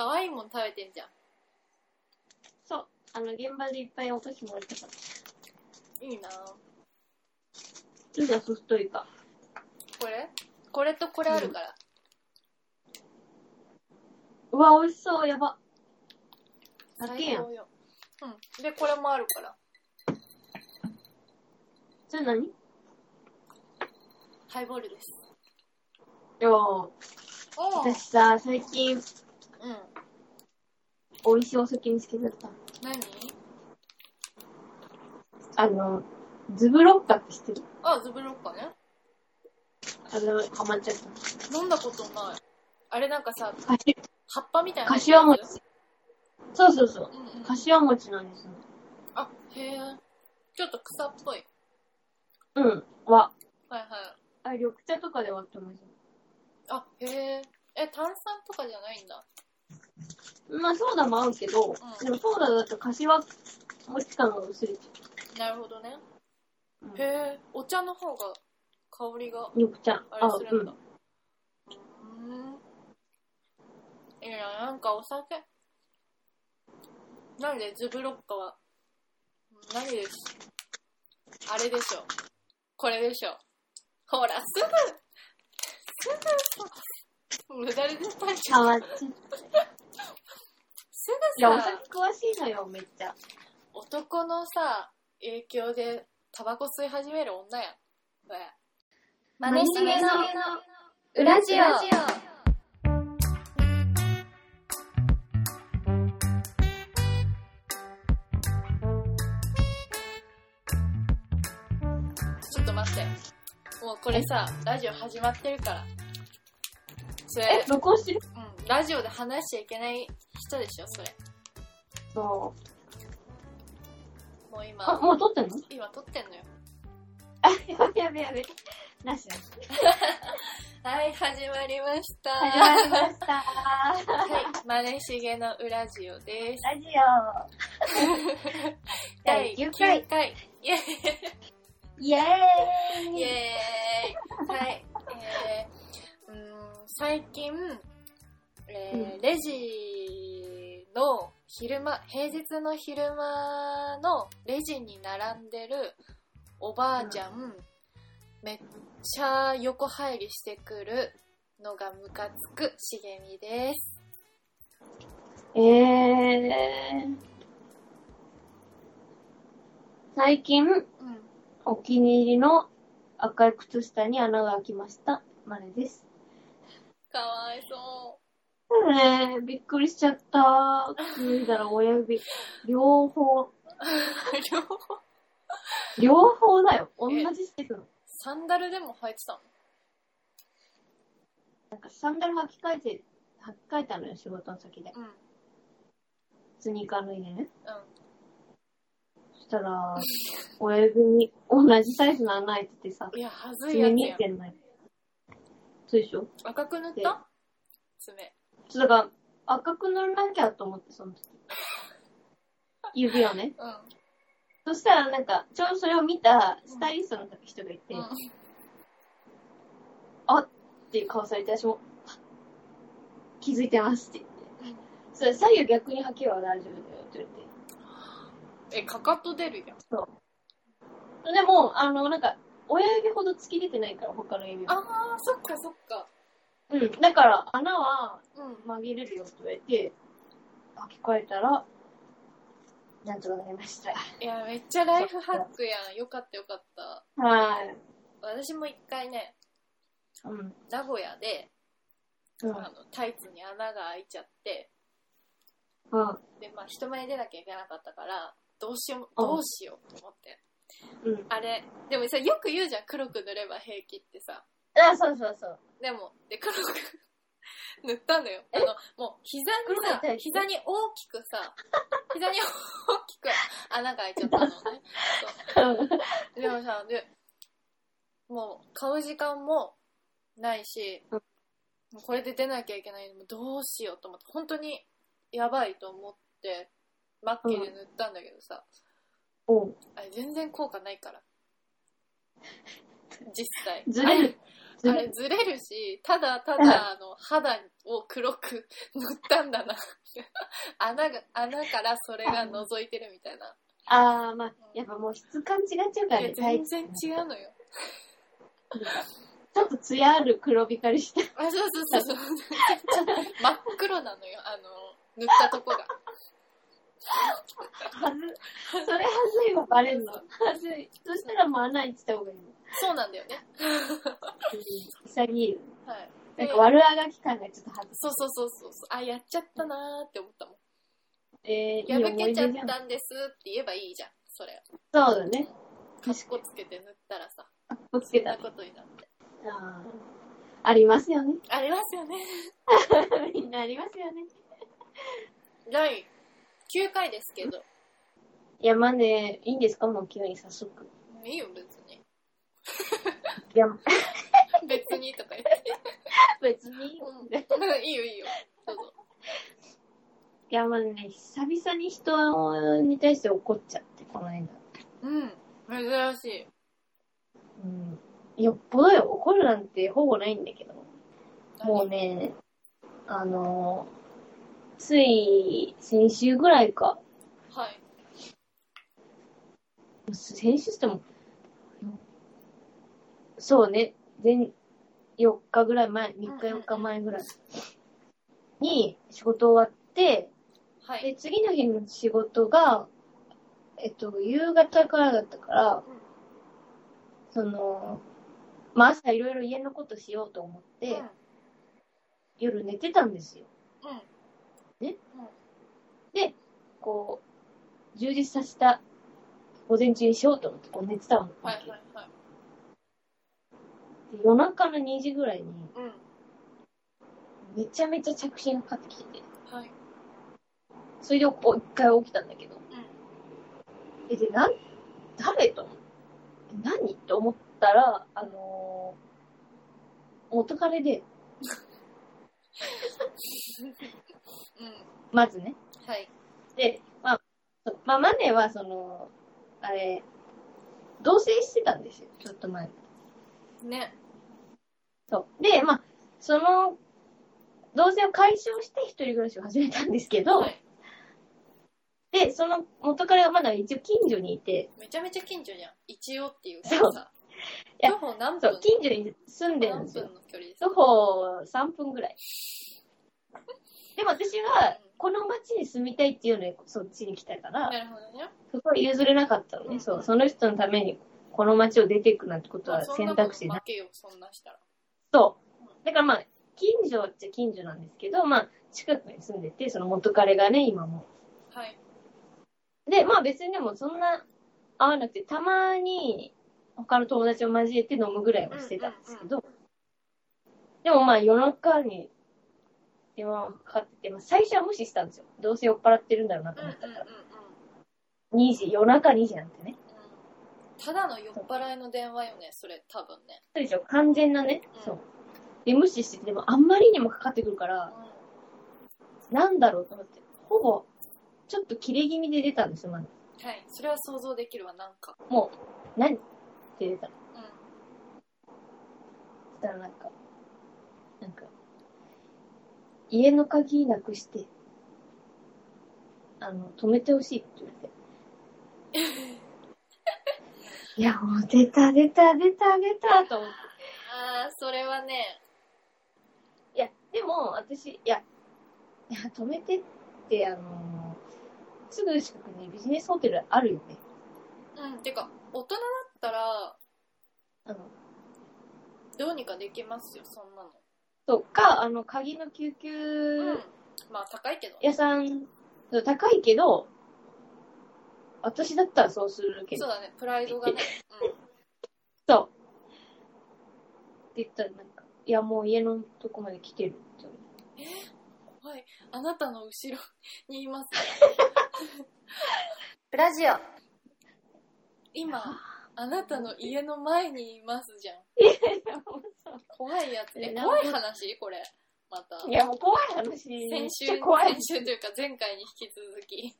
[0.00, 1.08] 可愛いもん食べてんじゃん。
[2.64, 2.86] そう。
[3.12, 4.86] あの、現場でいっぱいお菓子もらったか
[6.00, 6.08] ら。
[6.08, 6.32] いいなぁ。
[8.16, 9.06] どうだ、ソフトイカ。
[10.00, 10.30] これ？
[10.72, 11.74] これとこれあるから。
[14.52, 15.58] うわ、美味しそう、やば。
[16.98, 17.44] だけやん。
[17.44, 17.54] うん。
[18.62, 19.54] で、これもあるから。
[22.08, 22.46] それ何？
[22.46, 22.52] い
[24.48, 25.12] ハイボールです。
[26.38, 26.90] やーお
[27.58, 28.98] 私さ、最近、
[29.62, 29.76] うん。
[31.34, 32.48] 美味しいお酒見つけちゃった。
[32.82, 32.98] 何？
[35.56, 36.02] あの、
[36.54, 37.62] ズブロッカって知ってる？
[37.82, 38.70] あ、ズブロッカね。
[40.12, 40.96] あの、ハマっちゃっ
[41.50, 41.56] た。
[41.56, 42.40] 飲んだことない。
[42.90, 43.96] あれなんかさ、かし、
[44.28, 44.90] 葉っぱみたいな。
[44.90, 45.42] かしわ餅。
[46.54, 47.10] そうそうそう。
[47.12, 48.50] うんわ餅なんですよ。
[49.14, 49.78] あ、へえ。
[50.56, 51.44] ちょっと草っぽい。
[52.54, 52.84] うん。
[53.06, 53.32] は、
[53.68, 53.88] はいはい。
[54.44, 55.76] あ、緑茶とかで割ってます。
[56.68, 57.42] あ、へえ。
[57.76, 59.24] え、炭酸とかじゃないんだ。
[60.50, 63.20] まあ、ソーダも合うけど、んでもソーダだとかしわ
[63.88, 65.96] 餅感が薄れちゃなるほどね。
[66.82, 66.86] う。
[66.86, 67.38] うんへえ。
[67.52, 68.32] お茶の方が
[68.90, 70.02] 香りが緑茶。
[70.10, 70.72] あれするんだ。
[70.72, 74.28] ううーん。
[74.28, 75.42] いや、なんかお酒。
[77.38, 78.56] なんでズブロッカは、
[79.72, 80.10] 何です？
[81.50, 82.04] あれでしょ。
[82.76, 83.38] これでしょ。
[84.08, 84.68] ほら、すぐ、
[86.02, 86.18] す
[87.48, 88.64] ぐ、無駄で絶対ちゃう。
[88.64, 89.10] ハマっちゃっ
[89.50, 89.79] た。
[91.02, 93.14] すいや、お酒、詳しいのよ、めっちゃ。
[93.72, 97.72] 男のさ、影響でタバコ吸い始める女やん。
[98.28, 98.52] ね
[99.38, 100.10] マネしげの
[101.14, 101.56] 裏ジオ。
[101.56, 113.06] ちょっと待って。
[113.82, 115.82] もうこれさ、ラジオ始まってるから。
[117.26, 118.20] それえ、、録音してる？
[118.36, 120.06] うん、ラジオで話しちゃいけない
[120.46, 121.14] 人でしょ、それ。
[122.14, 122.24] そう。
[124.52, 125.56] もう今、あ、もう撮ってんの？
[125.70, 126.42] 今撮ってんのよ。
[127.42, 127.56] あ、や
[127.92, 128.42] べやべやべ。
[129.04, 129.40] なしなし。
[130.82, 132.30] はい、始まりました。
[132.30, 133.26] 始まりました。
[133.34, 133.42] は
[134.64, 136.62] い、マネしげの裏ジオです。
[136.64, 136.90] ラジオ。
[139.24, 140.02] 第9回。
[140.04, 140.34] 回。
[140.62, 140.78] イェー
[142.02, 142.22] イエー
[143.02, 143.30] イイイエー
[144.44, 146.40] イはい、えー、うーん
[146.86, 147.52] 最近、
[148.68, 149.50] えーうレジ
[150.94, 155.94] の昼間、平日の昼間のレジに並んでる
[156.58, 157.54] おばあちゃん、
[158.42, 158.58] めっ
[159.02, 161.12] ちゃ横入りしてくる
[161.62, 164.00] のがムカつく茂みです。
[165.54, 167.16] えー。
[170.16, 170.86] 最近、うん。
[171.64, 172.68] お気に入りの
[173.18, 175.22] 赤い靴下に穴が開きました。
[175.44, 176.06] マネです。
[177.12, 178.19] かわいそ
[178.92, 180.94] ねえ、びっくりしちゃった。
[181.16, 182.20] 脱いだら親指、
[182.66, 183.52] 両方、う。
[184.50, 185.00] 両方
[186.00, 186.90] 両方だよ。
[186.98, 187.84] 同じしてくの。
[188.06, 189.40] サンダルでも履いてたの？
[191.70, 193.02] なんかサンダル履き替えて、
[193.44, 194.92] 履き替えたのよ、仕事の先で。
[194.94, 195.02] うん。
[195.02, 195.10] うん。
[196.58, 197.48] スニーカー脱いでね。
[199.32, 199.96] そしたら、
[200.60, 203.94] 親指に同じサイズの穴開いててさ、いや、はずいや爪つやん。
[203.94, 204.52] 見えてんのよ。
[205.88, 206.26] そうでしょ？
[206.44, 207.26] 赤く塗った？
[207.98, 208.32] 爪。
[208.70, 209.10] ちょっとだから、
[209.54, 211.22] 赤く塗らなきゃと思って、その時。
[212.94, 213.54] 指をね。
[213.58, 213.76] うん。
[214.64, 218.08] そしたらなんか、ちょうどそれを見たスタイリストの人がいて、うん。
[220.26, 220.48] あっ
[220.90, 222.16] ていう顔されて、私も、あ
[223.40, 224.28] 気づいてますって言
[224.72, 224.80] って。
[225.14, 227.28] それ左右逆に履けば大丈夫だよって言わ
[228.70, 228.82] れて。
[228.82, 229.78] え、かかと出るやん。
[231.34, 232.36] でも、あの、なんか、
[232.68, 234.74] 親指ほど突き出てないから、他の指は。
[234.74, 236.06] あー、そっかそっか。
[236.70, 236.90] うん。
[237.00, 238.56] だから、穴はうん。
[238.66, 239.92] 曲げれるよって言われて、
[240.76, 241.64] 履き替えたら、
[243.04, 243.92] なんとかなりました。
[243.92, 245.94] いや、めっちゃライフハックやん。
[245.96, 247.04] よかったよかった。
[247.16, 247.76] はい。
[248.22, 249.34] 私も一回ね、
[250.24, 250.54] うん。
[250.70, 251.50] 名古屋で、
[252.42, 252.56] うん。
[252.56, 254.70] あの、タイツに穴が開いちゃって、
[255.90, 256.18] うん。
[256.40, 260.38] で、まあ、人前に出なきゃいけなかったから、どうしよう、うんどうしようと思って。
[261.04, 261.26] うん。
[261.30, 264.44] あれ、でもさ、よく言うじゃん、黒く塗れば平気ってさ。
[264.80, 265.58] あ、そうそうそう。
[265.80, 266.60] でも、で、黒く
[267.84, 268.42] 塗ったのよ。
[268.52, 268.66] あの、
[268.96, 271.54] もう、膝にさ膝に大きくさ、
[272.14, 273.28] 膝に大きく
[273.70, 274.82] 穴が開いちゃったのね。
[275.54, 275.88] そう
[276.40, 277.06] でもさ、で、
[278.28, 279.76] もう、買う時間も
[280.36, 281.22] ないし、うん
[281.92, 284.84] もうこれで出なきゃいけないのもどうしようと思って、本当に
[285.32, 286.70] やばいと思って、
[287.22, 288.64] 末期で塗ったんだけどさ、
[289.46, 291.20] おうあれ全然効果ないから。
[293.34, 293.84] 実際。
[293.88, 294.38] ずれる。
[294.88, 299.76] あれずれるし、ただただあの肌を黒く塗ったんだな。
[300.78, 303.54] 穴が、穴からそれが覗いてるみたいな。
[303.86, 306.32] あー、まあ、やっぱもう質感違っちゃうからね。
[306.32, 307.52] 全然違うのよ。
[309.52, 311.42] ちょっと艶ある黒光りした。
[311.42, 312.16] あ、そうそうそうそう。
[313.42, 315.86] 真っ黒なのよ、あの、塗ったとこが。
[317.92, 318.20] はず、
[318.84, 319.10] それは
[319.44, 320.12] ずいわ、バレんの。
[320.12, 320.22] は
[320.56, 320.88] ずい。
[321.04, 322.42] そしたらもう穴にした方がいいの。
[322.80, 323.38] そうなんだよね。
[325.06, 325.58] 潔いよ。
[325.86, 326.10] はい。
[326.36, 328.72] なんか悪あがき感がちょっとはずそうそうそうそう。
[328.90, 330.54] あ、やっちゃったなーって思ったもん。
[331.44, 332.52] えー、破思けちゃっ。
[332.66, 334.62] たんですって言えばいいじゃん、それ。
[334.92, 335.48] そうだね。
[336.02, 338.36] かっこつけて塗ったらさ、かっこつけた。
[338.38, 339.08] ことになって。
[339.46, 339.90] あー
[340.62, 341.34] ありますよね。
[341.48, 342.16] ありますよね。
[343.34, 344.26] みんなありますよね。
[345.70, 346.06] 第
[346.74, 347.62] 9回ですけど。
[348.60, 349.86] いや、まあね、いいんですか？
[349.86, 350.86] もう急に早速。
[351.24, 351.79] いいよ、別に。
[353.54, 353.66] いや、
[354.68, 355.64] 別にとか言って。
[356.40, 356.86] 別に。
[356.86, 358.26] いいいよ、いいよ。
[358.66, 358.92] どうぞ。
[360.50, 364.48] や、まあね、久々に人に対して怒っちゃって、この間。
[365.02, 365.32] うん。
[365.70, 366.46] 珍しい。
[367.64, 367.98] うん。
[368.36, 370.74] よっぽどよ、怒るなんてほぼないんだけど。
[371.64, 372.32] もうね、
[373.06, 373.86] あの
[374.78, 376.98] つい先週ぐらいか。
[377.50, 377.80] はい。
[380.12, 381.00] 先週しても、
[383.40, 384.52] そうね、全、
[385.16, 387.22] 4日ぐらい前、3日4日前ぐらい
[388.60, 390.30] に仕事終わって、
[390.82, 391.02] はい。
[391.02, 392.86] で、次の日の仕事が、
[393.78, 395.82] えっと、夕方からだったから、うん
[397.30, 398.00] その、
[398.74, 401.10] まあ朝いろいろ家のことしようと思って、うん。
[402.40, 403.44] 夜寝てたんですよ。
[403.84, 404.86] うん。
[404.86, 404.96] ね？
[405.14, 406.20] うん。
[406.20, 406.34] で、
[406.80, 407.20] こ
[407.94, 408.80] う、充実させた
[409.68, 411.46] 午前中にしようと思ってこう寝てたわけ。
[411.46, 412.19] はいはいはい。
[414.12, 415.92] で夜中の2時ぐらいに、うん。
[417.56, 419.70] めちゃめちゃ着信がかかってきてて、はい。
[421.02, 424.12] それでこう一回起きたんだけど、うん。
[424.12, 424.52] え、で、なん、
[425.16, 425.80] 誰と思って、
[426.62, 426.94] 何？
[427.06, 431.02] と思ったら、あのー、元彼で、
[434.60, 434.74] うん。
[435.12, 435.54] まずね。
[435.86, 436.08] はい。
[436.56, 437.20] で、まあ、
[437.64, 439.08] そまあ、マネは、その、
[439.60, 440.02] あれ、
[441.02, 442.68] 同棲してたんですよ、ちょっと前。
[443.62, 443.94] ね。
[445.10, 445.42] そう。
[445.42, 445.82] で、まあ、
[446.20, 446.76] その、
[447.74, 450.62] 同棲を解消して一人暮らしを始めたんですけど、はい。
[452.12, 455.72] で、その元彼がまだ一応近所にいて、めちゃめちゃ近所じゃん。
[455.86, 457.10] 一応っていうかそうさ。
[457.82, 458.52] いや徒歩何分？
[458.52, 460.10] そう、近所に住んでるん何ですよ
[460.60, 462.16] 徒歩3分ぐらい。
[463.96, 468.28] でも私は、この町に住みたいっていうので、そっちに来たから、なるほどね。
[468.50, 469.74] そこは譲れなかったのね。
[469.74, 470.98] うんそう、その人のために、
[471.32, 473.60] この町を出ていくなんてことは選択肢ない。
[473.60, 474.58] こと負けよ、そんなしたら。
[475.12, 475.36] そ
[475.82, 475.86] う。
[475.86, 476.24] だからまあ、
[476.56, 481.06] 近所っちゃ近所なんですけど、まあ、近くに住んでて、その元彼がね、今も。
[481.52, 481.76] はい。
[482.88, 484.24] で、まあ別にでもそんな
[484.78, 486.34] 会わなくて、たまに
[486.76, 489.44] 他の友達を交えて飲むぐらいはしてたんですけど、
[490.82, 492.08] でもまあ夜中に
[493.16, 495.24] 電話がかかってて、まあ、最初は無視したんですよ。
[495.40, 497.06] どうせ酔っ払ってるんだろうなとうんうんうんうん思ったから。
[498.32, 499.76] 2時、夜中2時なんてね。
[500.80, 500.84] うん。
[500.84, 503.42] ただの酔っ払いの電話よね、それ、多分ね。
[503.54, 504.62] そうでしょ、完全なね。
[504.76, 504.98] うんそう。
[505.64, 507.92] で、無視してて、でもあんまりにもかかってくるから、
[509.30, 510.84] なんだろうと思って、ほぼ、
[511.48, 513.06] ちょっと切れ気味で出たんですよ、まず。
[513.42, 513.64] はい。
[513.68, 515.16] それは想像できるわ、なんか。
[515.28, 515.50] も
[515.96, 516.16] う、何？
[516.16, 516.18] っ
[516.78, 517.12] て出たの。
[517.36, 517.42] うん。
[519.52, 520.10] そしたらなんか、
[521.20, 521.44] なんか、
[523.10, 524.46] 家の鍵なくして、
[526.40, 527.72] あの、止めてほしいって言わ
[528.92, 529.10] れて。
[530.96, 533.54] いや、もう出た、出た、出た、出た、と思って。
[534.12, 535.40] ああ、それはね、
[536.74, 538.22] いや、でも、私、いや、
[539.08, 539.80] いや、止めてっ
[540.28, 541.16] て、あの
[541.90, 543.96] すぐ近くにビジネスホテルあるよね。
[544.76, 545.02] うん。
[545.02, 546.76] てか、大人だったら、
[547.66, 547.76] あの、
[549.18, 550.70] どうにかできますよ、そんなの。
[551.26, 553.58] そうか、あの、鍵の救う急ん。
[554.10, 554.76] まあ、高いけど。
[554.80, 555.46] 屋さん、
[556.04, 556.86] 高いけど、
[558.42, 560.80] 私だったらそうするけどそう、だね、プライドがね。
[562.28, 562.50] そう。
[564.30, 567.36] って言ったらなんか、いや、もう家のとこまで来てるって言わ
[567.76, 568.10] れて。
[568.62, 568.68] うん。
[568.70, 568.84] はい。
[569.12, 570.00] あなたの後ろ
[570.48, 570.90] にいます。
[573.10, 573.54] プ ラジオ。
[575.12, 575.42] 今、
[575.96, 578.22] あなたの家の前にいますじゃん。
[579.76, 580.38] 怖いやつ。
[580.38, 581.36] え、え怖い話？
[581.38, 581.62] これ。
[582.08, 582.42] また。
[582.48, 583.68] いや、もう怖い話。
[583.68, 584.06] 先週。
[584.06, 584.18] 先
[584.62, 586.56] 週というか前回に引き続き。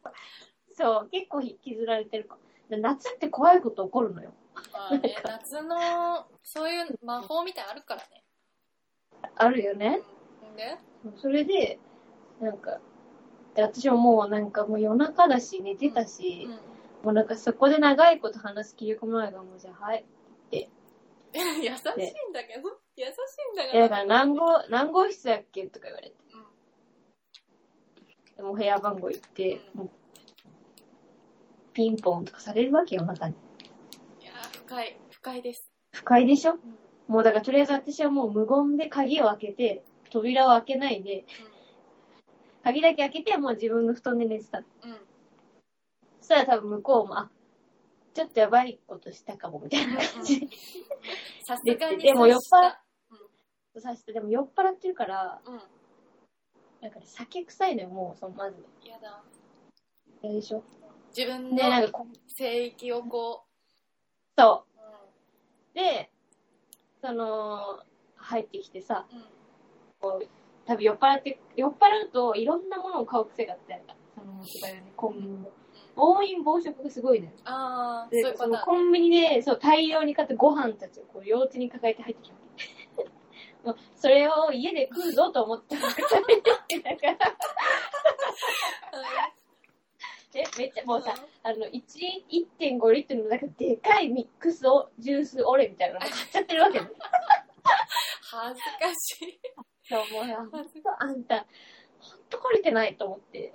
[0.80, 2.38] そう、結構引きずられてるか。
[2.68, 4.32] で夏って怖いこと起こるのよ。
[4.72, 8.24] まあね、夏の、そういう魔法みたいあるからね。
[9.34, 10.00] あるよね。
[10.42, 10.78] うんで？
[11.16, 11.78] それで、
[12.40, 12.80] なんか、
[13.54, 16.52] で私ももうなんかもう夜中だし寝てたし、うん。
[16.52, 20.04] もうなんかそこで長いこと話す気力もないからもうじゃあはい。
[20.52, 20.64] 優し
[21.36, 23.10] いんだけど、優しい
[23.52, 23.82] んだえ、けど。
[23.82, 25.66] だから何号、何号室だっけ？
[25.66, 26.16] とか言われて。
[26.32, 26.44] うん
[28.36, 29.90] でもう部屋番号言って、うんもう
[31.72, 33.28] ピンポンとかされるわけよ、また。
[33.28, 33.34] い
[34.22, 35.68] やー、深い、深いです。
[35.92, 36.54] 不快でしょ？
[36.54, 36.60] ん
[37.08, 41.24] もうだからとりあえず私はもう無言で鍵を開けて、扉を開けないで、
[42.62, 44.58] 鍵だけ開けてもう自分の布団で寝てた。
[44.58, 44.64] うん。
[44.90, 44.96] うん。
[46.20, 47.30] そしたら多分向こうも、あ、
[48.14, 50.46] ちょっとやばいことしたかも、みたいな感じで。
[51.44, 52.72] さすがにでも酔っ払っ
[53.78, 55.60] っさして、でも酔っ払ってるから、うん。
[56.80, 58.56] なんかね、酒臭いのよ、もう、その、まず。
[58.84, 59.22] やだ。
[60.22, 60.62] やでしょ？
[61.16, 63.44] 自分で、なんのかこう、聖域をこ
[64.38, 64.80] そう。
[65.74, 66.10] う、で、
[67.02, 67.80] その、
[68.16, 69.18] 入ってきてさ、うん。
[69.18, 69.24] うん。
[70.00, 70.28] こう、
[70.66, 73.82] 多分酔っ払って、酔っ払うといろんなものを買う癖があって、
[74.14, 75.50] その、違うよね、コンビニで。
[75.96, 77.32] 暴飲暴食がすごいのよ。
[77.44, 78.50] あー、そうで、いうパターン。
[78.52, 82.36] そのコンビニで、そう、大量に買ったご飯たちをこう、両手に抱えて入ってきた
[83.96, 87.36] それを家で食うぞと思って、だから、
[90.34, 92.24] え、めっちゃ、もうさ、あの、1、
[92.58, 96.84] 1.5リットルのなんかでかいミックスを、ジュースオレみたいなの買っちゃってるわけよ。
[98.22, 99.40] 恥ずかしい。
[99.88, 101.46] そう、もうさ、ほんとあんた、
[101.98, 103.52] ほんと懲りてないと思って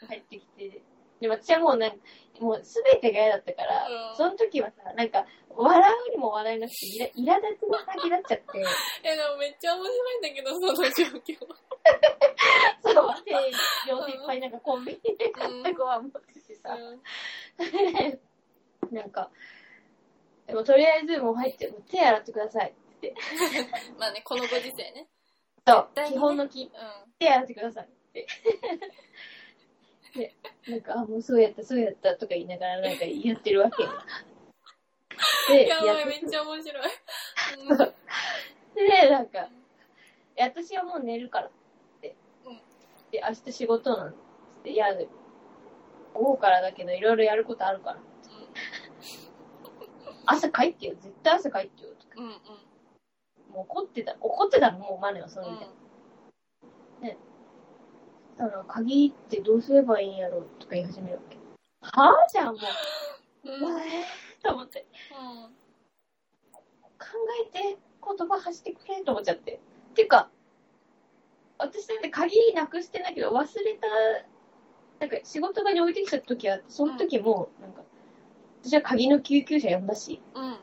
[0.00, 0.06] うん。
[0.08, 0.82] 入ってきて。
[1.22, 1.96] で、私はもうなんか、
[2.40, 8.44] もうすべてが嫌だったから、うんその時はさ、なんか、笑うにも笑えなくて、いら、苛立つの先だっちゃって、
[9.06, 11.38] え、でもめっちゃ面白いんだけど、その状況。
[12.82, 13.32] そう、で、
[13.88, 17.02] 両手いっぱいなんかコンビニで買ったご飯持っててさ、うん。
[18.90, 19.30] なんか、
[20.48, 23.14] でもとりあえずもう入って、もう手洗ってくださいって。
[23.96, 25.08] まあね、このご時世ね。
[25.64, 26.70] そうね基本のき、う
[27.20, 28.26] 手洗ってくださいって。
[30.14, 30.34] で、
[30.68, 33.84] なんか、あ、もうそうやった、そうやったとか言いながらなんかやってるわけ。
[35.52, 36.84] で、やばい、めっちゃ面白い。
[37.76, 37.94] そう
[38.74, 39.48] で、なんか、
[40.36, 41.50] え私はもう寝るからっ
[42.00, 42.16] て。
[42.44, 42.60] うん
[43.10, 44.14] で、明日仕事なんっ
[44.62, 44.70] て。
[44.70, 44.86] いや、
[46.14, 48.00] 午後からだけどいろいろやることあるから。
[50.24, 50.94] 朝帰ってよ。
[50.94, 51.90] 絶対朝帰ってよ。
[51.94, 52.24] とかうん。
[52.24, 52.32] うん。
[53.52, 54.16] もう怒ってた。
[54.20, 55.68] 怒ってたの、もうマネはそのうんみたい
[57.10, 57.16] な。
[58.38, 61.36] だから、鍵ってどうすればいいんやろうとか言い始めるわけ。
[61.80, 62.60] はぁじゃん、も
[63.44, 63.52] うん。
[63.52, 63.56] う。
[63.56, 63.64] うん。
[63.64, 63.84] お前
[64.42, 64.86] と思って。
[66.98, 67.06] 考
[67.46, 67.78] えて
[68.18, 69.60] 言葉発してくれと思っちゃって。
[69.90, 70.30] っていうか、
[71.58, 73.88] 私だって鍵なくしてないけど忘れた、
[75.00, 77.82] なんか仕事場に置いてきた時は、その時も、なんか、
[78.62, 80.56] 私は鍵の救急車呼んだし、うん。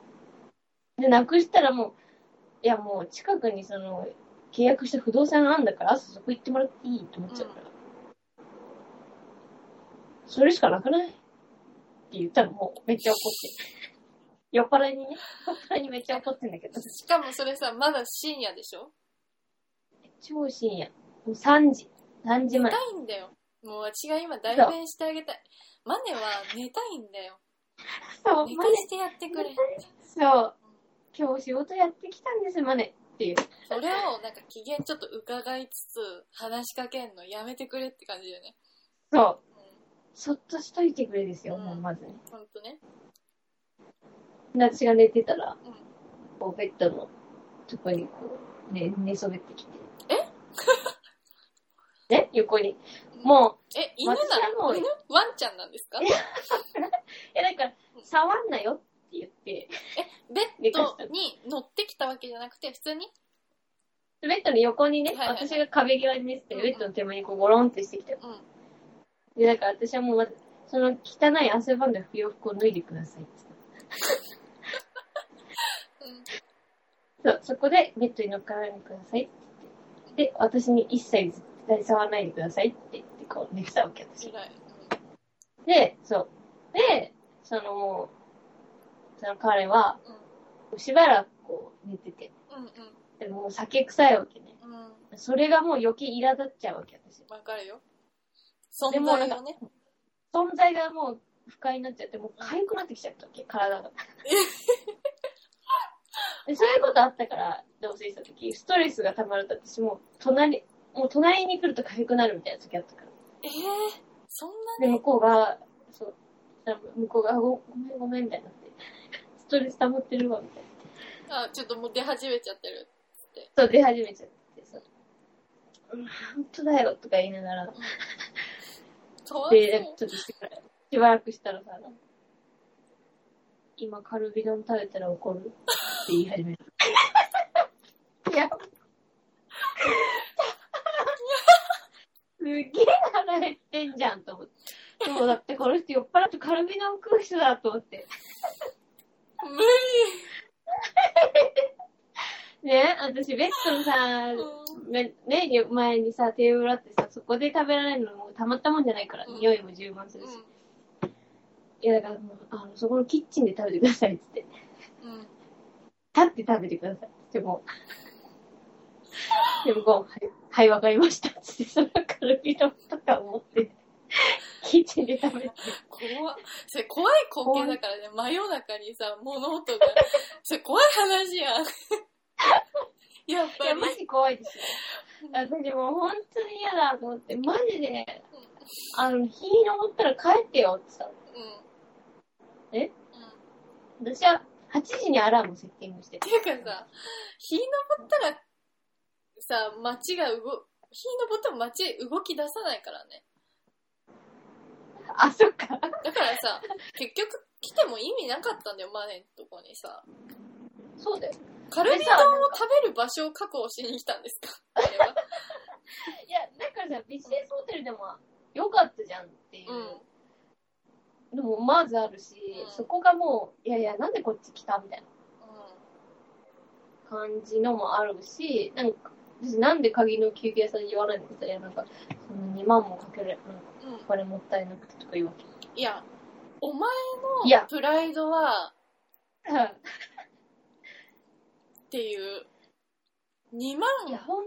[0.97, 1.93] で、なくしたらもう、
[2.61, 4.07] いやもう近くにその、
[4.51, 7.70] 契約した不動産あんだから朝そこ行ってもらっていいと思っちゃうから。
[10.25, 11.08] それしかなくない？
[11.08, 11.18] って
[12.20, 13.79] 言ったらもうめっちゃ怒って。
[14.51, 16.82] 酔っ払いにね、酔っ払いにめっちゃ怒ってんだけど。
[16.82, 18.91] しかもそれさ、まだ深夜でしょ？
[20.22, 20.88] 超深夜。
[20.88, 20.94] も
[21.27, 21.89] う3時。
[22.25, 22.84] 3時前寝た。
[22.84, 23.29] いんだよ。
[23.63, 25.44] もう私が今代弁してあげたい。
[25.86, 26.20] マネは
[26.56, 27.39] 寝たいんだよ。
[28.25, 28.72] そう、寝マネ。
[28.72, 29.56] かしてやってくれ。
[30.01, 30.56] そう。
[31.18, 32.94] 今日仕事やってきたんです、マネ。
[33.19, 33.35] っていう。
[33.67, 35.99] それをなんか機嫌ちょっと伺いつつ
[36.31, 38.55] 話しかけんのやめてくれって感じだよね。
[39.11, 39.39] そう。
[39.57, 39.63] うん。
[40.13, 42.15] そっとしといてくれですよ、うんもうまずね。
[42.31, 42.77] ほんとね。
[44.55, 45.73] で私が寝てたら、うん。
[46.39, 47.09] こうベッドの
[47.67, 48.39] とこにこ
[48.71, 49.71] う、ね、寝そべってきて。
[52.09, 52.15] え？
[52.15, 52.29] ね？
[52.31, 52.77] 横に。
[53.21, 54.17] もえ、犬な
[54.57, 54.73] の？
[54.73, 54.85] 犬？
[55.09, 55.99] ワンちゃんなんですか？
[55.99, 56.03] う、
[57.35, 59.67] え、だから、触んなよって言って、
[60.61, 63.07] ベッドに乗ってきたわけじゃなくて、普通に？
[64.21, 68.19] ベッドの横にね、はいはいはい私が壁際に寝てベッドの手前にこうゴロンってしてきたよ。
[68.21, 69.39] うん。
[69.39, 70.35] で、だから私はもう
[70.67, 73.31] その汚い汗ばんだ洋服を脱いでくださいって
[76.01, 77.31] うん。
[77.31, 79.29] そう、そこでベッドに乗っからないでくださいって
[80.17, 80.33] 言って。
[80.33, 84.33] で、私に一切絶対触らないでくださいって言って、こう寝てたわけ、私。
[85.65, 86.29] で、そう。
[86.73, 87.13] で、
[87.43, 88.09] その
[89.19, 89.99] その彼は、
[90.77, 92.31] しばらくこう寝てて。
[92.51, 92.63] うん。
[92.63, 92.69] うん
[93.19, 94.55] でも酒臭いわけね。
[94.63, 94.71] うん。
[94.71, 95.17] うん。
[95.17, 97.21] それがもう余計苛立っちゃうわけ、私。
[97.29, 97.81] わかるよ。
[98.71, 99.59] 存在をね。
[100.33, 103.91] 存在がもう不快になっちゃって、もう痒くなってきちゃったわけ、体が。
[106.47, 113.07] でそういうことあったから、同棲した時、ストレスが溜まると私もう隣、もう隣に来ると痒くなるみたいな時あったから。
[113.43, 113.51] えー、
[114.27, 114.55] そんな
[114.88, 115.59] で、向こうが、
[115.91, 116.15] そう、
[116.95, 118.51] 向こうがごごめんごめんみたいにな
[119.50, 120.63] トレス溜まってるわ、みたい
[121.29, 121.44] な。
[121.44, 122.88] あ、ちょっともう出始めちゃってる。
[123.58, 124.77] そう、出始めちゃってさ。
[125.91, 127.74] うん、本当だよ、とか言いながら。
[129.51, 131.79] で、ちょっとしばらくしばらくしたらさ、
[133.77, 135.51] 今カルビ丼食べたら怒るって
[136.10, 136.58] 言い始める。
[138.34, 138.50] いや。
[142.38, 142.72] すげえ
[143.13, 144.53] 腹減ってんじゃんと思って。
[145.06, 148.08] そうだってこの人酔っ払ってカルビ丼食う人だと思って。
[149.44, 149.58] 無
[152.63, 154.34] ね、私ベッドのさ、
[154.88, 154.91] 理。
[154.91, 160.29] ね、ね前にさ、テーブルあってさ、そこで食べられるのもたまったもんじゃないから、うん匂いも充満するし。
[161.03, 161.10] うん。
[161.82, 164.46] いや、だからもう、あの、そこのキッチンで食べてくださいっつって。
[165.03, 165.12] うん。
[165.12, 165.20] うん。
[165.20, 165.27] 立
[166.27, 167.10] って食べてください。
[167.34, 167.63] でも、
[169.65, 171.29] でもこう、はい、はい、わかりました。
[171.41, 173.72] つって、そのカルビ丼とかを持って、
[174.63, 175.51] キッチンで食べて。
[175.89, 176.36] 怖っ
[176.68, 179.86] それ怖い光景だからね、真夜中にさ、物音が。
[180.44, 181.65] それ怖い話やん。
[183.27, 183.75] やっいや、ぱり。
[183.75, 184.63] マジ怖いですよ。
[185.34, 188.24] 私もう本当に嫌だと思って、マジで、
[188.98, 191.10] あの、日登ったら帰ってよってさ、
[192.72, 192.77] うん。
[192.77, 192.91] え
[194.00, 194.13] うん。
[194.13, 194.41] 私は
[194.74, 196.88] 8時にアラームセッティングしてっていうかさ、
[197.39, 198.39] 日登ったら、
[199.39, 203.24] さ、街が動、日登っても街動き出さないからね。
[205.15, 205.67] あ、そっか。
[205.67, 205.89] だか
[206.22, 206.62] らさ、
[206.98, 210.03] 結局来ても意味なかったんだよ、マネのとこにさ。
[210.98, 211.34] そうだよ。
[211.69, 214.49] カルビ丼を食べる場所を確保しに来たんですか？
[216.27, 217.99] いや、だからさ、ビジネスホテルでも
[218.53, 219.71] よかったじゃんっていう。
[219.71, 221.38] うん。
[221.38, 222.35] のもまずあるし、
[222.65, 225.07] うんそこがもう、いやいや、なんでこっち来たみたいな
[227.09, 229.11] 感じのもあるし、なんか、
[229.41, 231.85] 私なんで鍵の休憩屋さんに言わないのって言ったら、いやなんか、
[232.27, 233.43] その2万もかける、なんか、
[233.83, 233.93] うん。
[233.93, 234.01] うん。
[234.01, 235.45] お金もったいなくてとか言うわけ。
[235.75, 236.03] いや、
[236.61, 236.89] お前
[237.51, 238.73] のプライドは、
[241.89, 242.46] っていう、
[243.55, 244.43] 2万いや、本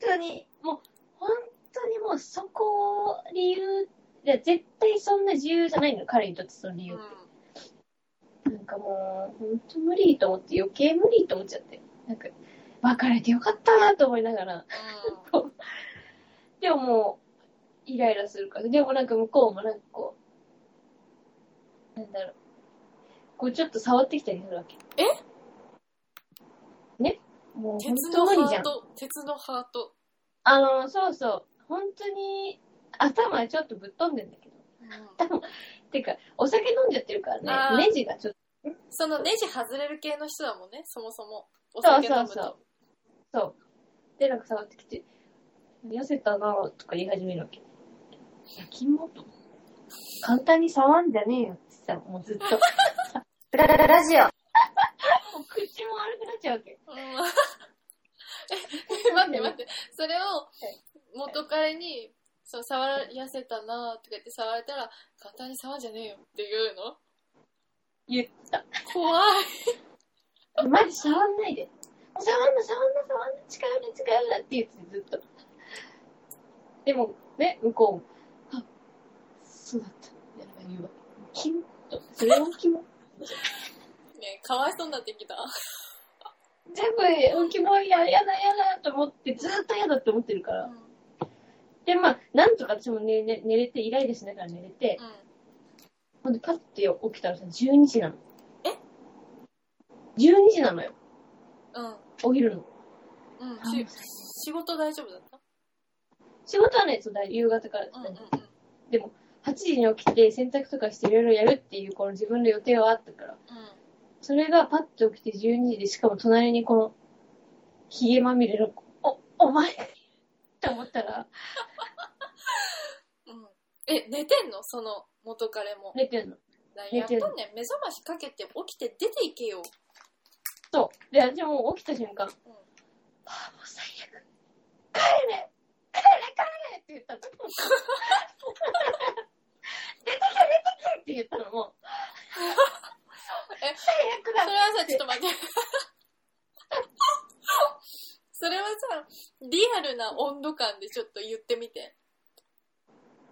[0.00, 0.78] 当に、もう、
[1.18, 1.28] 本
[1.74, 3.86] 当にもうそこを理由、い
[4.24, 6.96] や、絶対そんな自由じゃないの、彼にとってその理由っ
[8.44, 8.50] て。
[8.50, 11.82] なんかもう、本当無理と思って、余計無理と思っちゃって。
[12.08, 12.28] なんか、
[12.80, 14.64] 別れてよかったなと思いながら。
[15.34, 15.52] うん。
[16.60, 17.18] でもも
[17.86, 18.68] う、イライラするから。
[18.70, 20.14] でもなんか向こうもなんかこ
[21.94, 22.34] う、なんだろう。
[23.36, 24.76] こうちょっと触ってきたりするわけ。
[24.96, 25.04] え？
[27.00, 27.20] ね
[27.54, 28.62] もう本鉄の当無理じゃん。
[28.62, 29.92] ハート、鉄のハート。
[30.44, 31.44] あの、そうそう。
[31.68, 32.60] 本当に、
[32.98, 34.56] 頭ちょっとぶっ飛んでんだけど。
[35.18, 35.40] 頭、
[35.90, 38.34] てか、お酒飲んじゃってるからね、ネジがちょっ
[38.90, 41.46] そのネジ外れる系の人だもんね、そもそも。
[41.74, 41.88] おと。
[41.88, 42.34] そう酒飲むと。
[42.34, 42.56] そうそう。
[43.32, 43.54] そう。
[44.18, 45.04] で、なんか触ってきて、
[45.86, 47.62] 痩せたなぁとか言い始めるわけ。
[48.58, 49.24] 焼き芋と。
[50.22, 52.44] 簡単に触んじゃねえよってさ、もうずっと。
[53.56, 54.39] ラララジオ。
[55.40, 56.78] もう口も悪くなっちゃうわけ。
[56.86, 56.98] うん
[58.52, 59.66] え、 待って待って。
[59.92, 60.50] それを
[61.14, 62.12] 元彼に、
[62.44, 66.98] そう、触ら、痩せたなとか言って触られたら、簡単に触んじゃねえよっていうの？
[68.06, 68.64] 言った。
[68.92, 70.68] 怖い。
[70.68, 71.70] マジ触んないで。
[72.18, 75.20] 触んな、触んな、触んな、近寄るな、近寄るなって言ってずっと。
[76.84, 78.02] でも、ね、向こうも、
[78.52, 78.62] あ、
[79.42, 80.10] そうだった。
[80.36, 80.88] みたいな言うわ
[81.32, 81.40] け。
[81.40, 82.02] キモッと。
[82.12, 82.84] それもキモ。
[84.36, 85.36] ねかわいそうになってきた。
[86.72, 86.84] 全
[87.42, 90.70] 部、キモいや、やだ、やだと思って、ずっと嫌だって思ってるから。
[91.84, 95.10] で、まあ、なんとか私も寝、寝寝れて、イライラしながら寝れて、うん。
[96.22, 98.14] ほんで、パッて起きたらさ、12時なの。
[98.64, 98.68] え
[100.16, 100.92] ?12 時なのよ。
[101.74, 101.96] うん。
[102.22, 102.64] お昼の。
[103.40, 103.58] うん。
[104.44, 105.40] 仕事大丈夫だった？
[106.46, 108.20] 仕事はね、そうだ、夕方からですうんうんね。
[108.32, 108.36] う
[108.88, 108.90] ん。
[108.90, 109.10] でも、
[109.44, 113.36] 8時に起きて洗濯とかしていろいろやるっていう、この自分の予定はあったから。
[114.22, 116.94] それがパッと起きて12時で、しかも隣にこの、
[117.88, 119.76] 髭まみれの、お、お前っ
[120.60, 121.26] て思ったら、
[123.26, 123.34] うん。
[123.34, 123.48] うん。
[123.86, 124.62] え、寝てんの？
[124.62, 125.92] その元彼も。
[125.96, 126.36] 寝てんの。
[126.92, 129.62] やっぱね、目覚ましかけて起きて出ていけよ。
[130.72, 131.14] そう。
[131.14, 132.32] で、私もう起きた瞬間、うん。
[132.32, 134.24] ああ、もう最悪。
[134.92, 135.50] 帰れ
[135.92, 136.02] 帰れ
[136.36, 137.20] 帰れって言ったの。
[140.04, 141.74] 出てけ出てけって言ったのも。
[143.62, 145.28] え最悪だそれはさ、ちょっと待って。
[148.32, 149.06] それはさ、
[149.42, 151.94] リアルな温度感でちょっと言ってみて。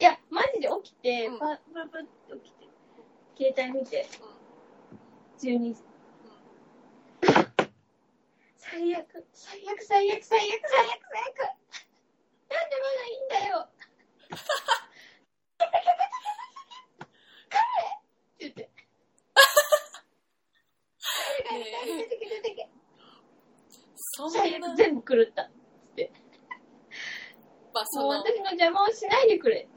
[0.01, 2.03] いや、マジで起きて、うんパッパッパッ
[2.43, 2.69] 起きて、
[3.55, 4.07] 携帯見て、
[5.41, 5.83] 12時。
[8.57, 11.39] 最悪、最悪、最悪、最悪、最悪、最悪。
[12.51, 13.69] なんでまだいいんだよ。
[21.49, 22.19] 帰れ帰れ
[25.09, 25.51] 狂った。
[27.73, 29.69] まあそのもう私の邪魔をしないでくれ。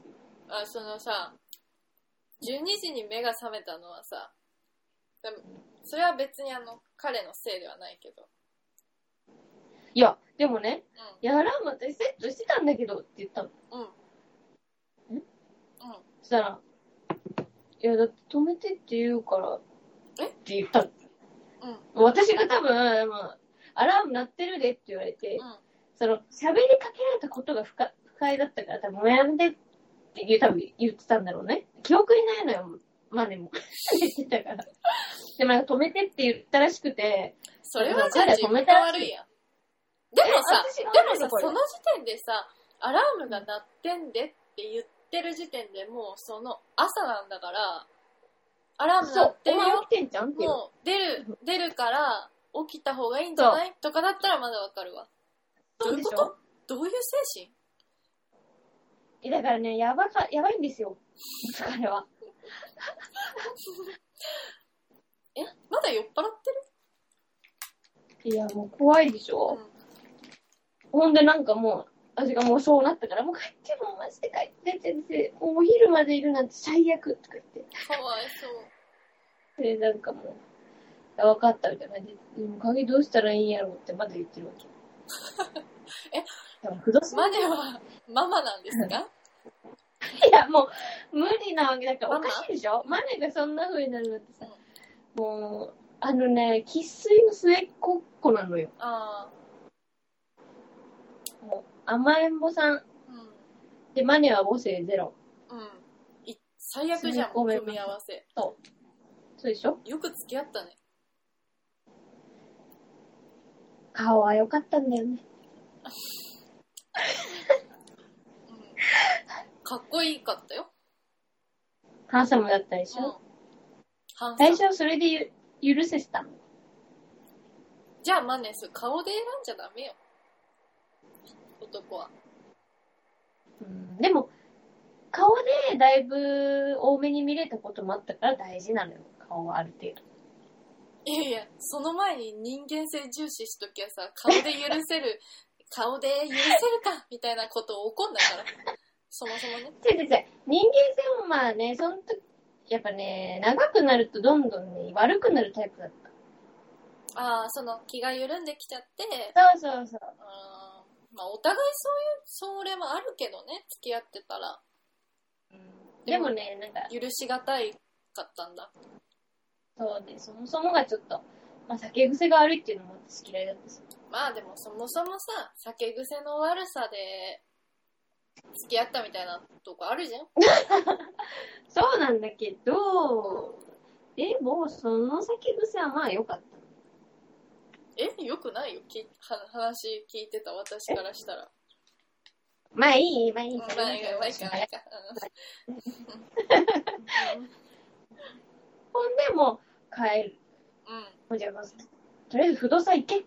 [0.48, 1.34] あそのさ
[2.42, 4.32] 12時に目が覚めたのはさ
[5.22, 5.36] でも
[5.84, 8.28] それは別にあの彼のせいではないけど。
[9.94, 13.48] いや、でもね、ういや、アラーム私セットしてたんだけどって言ったの。
[13.48, 13.52] ん
[15.10, 15.18] うん。
[15.18, 15.18] え？
[15.18, 15.22] うん。
[16.22, 16.58] そしたら、
[17.82, 19.60] いや、だって止めてって言うから、
[20.18, 20.28] え？
[20.28, 20.90] って言ったの。
[21.94, 22.04] うん。
[22.04, 23.38] 私が多分、まあ、
[23.74, 25.56] アラーム鳴ってるでって言われて、うん。
[25.96, 27.74] その、喋りかけられたことが不
[28.22, 29.50] 可不快だったから、多分、もうやめてっ
[30.14, 31.66] て言う、多分言ってたんだろうね。
[31.82, 32.78] 記憶にないのよ、
[33.10, 33.50] マネも。
[33.98, 34.64] 言ってたから。
[35.38, 42.46] でもなんか止めてって言ったらしくて、それはじゃあ自分が悪いでもさでもさその時点でさ
[42.80, 47.86] アラームが鳴ってんでって言ってる時点でもうその朝なんだから
[48.76, 49.86] アラーム鳴っ、てるよ。
[49.90, 50.34] 起きてん。
[50.34, 52.30] もう出る出るから
[52.68, 55.08] 起きた方がいいんじゃないとかだったらまだわかるわ。
[55.78, 56.36] どそういうこと？
[56.66, 56.92] どういう
[57.34, 57.61] 精神？
[59.22, 60.98] えだからね、やばか、やばいんですよ。
[61.58, 62.06] 彼は。
[65.34, 66.50] えまだ酔っ払って
[68.30, 68.34] る？
[68.34, 69.58] いや、もう怖いでしょ。
[70.90, 77.60] ほんでなんかもう、私がもうそうなったから、もう帰ってもマジで帰って先生、もうお昼までいるなんて最悪とか言って。
[77.86, 80.34] かわいそうで、なんかもう、
[81.16, 84.66] あ分かったみたいな感じで、でも鍵どうしたらいいんやろうってまだ言ってるわけ。
[86.18, 86.24] え
[87.16, 89.08] マネはママなんですか？
[90.26, 90.68] いや、も
[91.12, 92.82] う、無理なわけだから、おかしいでしょ？
[92.86, 94.46] マネがそんな風になるなんてさ、
[95.14, 98.70] もう、あのね、生粋の末っ子っ子なのよ。
[98.78, 99.28] あ
[101.42, 102.76] もう、甘えん坊さん。
[102.76, 103.94] あうん。
[103.94, 105.12] で、マネは母性ゼロ。
[105.50, 105.68] うん。
[106.24, 108.26] い最悪じゃんごめん組み合わせ。
[108.36, 108.56] そ
[109.40, 109.78] うでしょ？
[109.84, 110.76] よく付き合ったね。
[113.92, 115.24] 顔は良かったんだよね。
[118.48, 120.70] うんかっこいいかったよ。
[122.08, 123.20] ハンサムだったでしうんょ、。
[124.14, 126.30] ハンサム最初はそれでゆ許せてたの？
[128.02, 129.94] じゃあマネス、顔で選んじゃダメよ。
[131.60, 132.10] 男は。
[133.60, 134.28] うん、でも、
[135.12, 135.36] 顔
[135.70, 138.98] でだいぶ多めに見れたこともあったから大事なのよ。
[139.28, 140.02] 顔はある程度。
[141.04, 145.20] いやいや、その前に人間性重視しときゃさ、顔で許せる、
[145.72, 148.44] 顔で許せるかみたいなこと起こんないから。
[149.10, 149.72] そもそもね。
[149.90, 152.14] 違う違う違う人間性もまあね、そんと、
[152.68, 155.90] やっぱね、長くなるとどんどんね、悪くなるタイプだっ
[157.14, 157.20] た。
[157.20, 159.04] ああ、その気が緩んできちゃって、
[159.58, 160.00] そうそうそう。
[160.02, 164.60] あーまあお互いそういう、それもあるけどね、付き合ってたら。
[166.06, 167.72] でもね、なんか、許しがたい
[168.14, 168.70] かったんだ。
[169.76, 171.20] そうね、そもそもがちょっと、
[171.68, 173.80] まあ、酒癖が悪いっていうのも私嫌いだったし。
[174.12, 177.42] まあでもそもそもさ、酒癖の悪さで
[178.54, 180.26] 付き合ったみたいなとこあるじゃん？
[181.68, 183.58] そうなんだけど、
[184.14, 186.44] でも、その酒癖はまあ良かった。
[187.96, 188.12] え？
[188.24, 188.82] よくないよ？
[188.86, 191.50] きは話聞いてた私からしたら。
[192.74, 193.54] まあいい、まあいい。
[193.54, 194.82] うんまあいいか、まあいいか、まあいいか。
[198.92, 200.36] ほんでもう、帰る。
[201.30, 201.38] うん。
[201.38, 201.74] じゃあまず、
[202.28, 203.24] とりあえず不動産行け。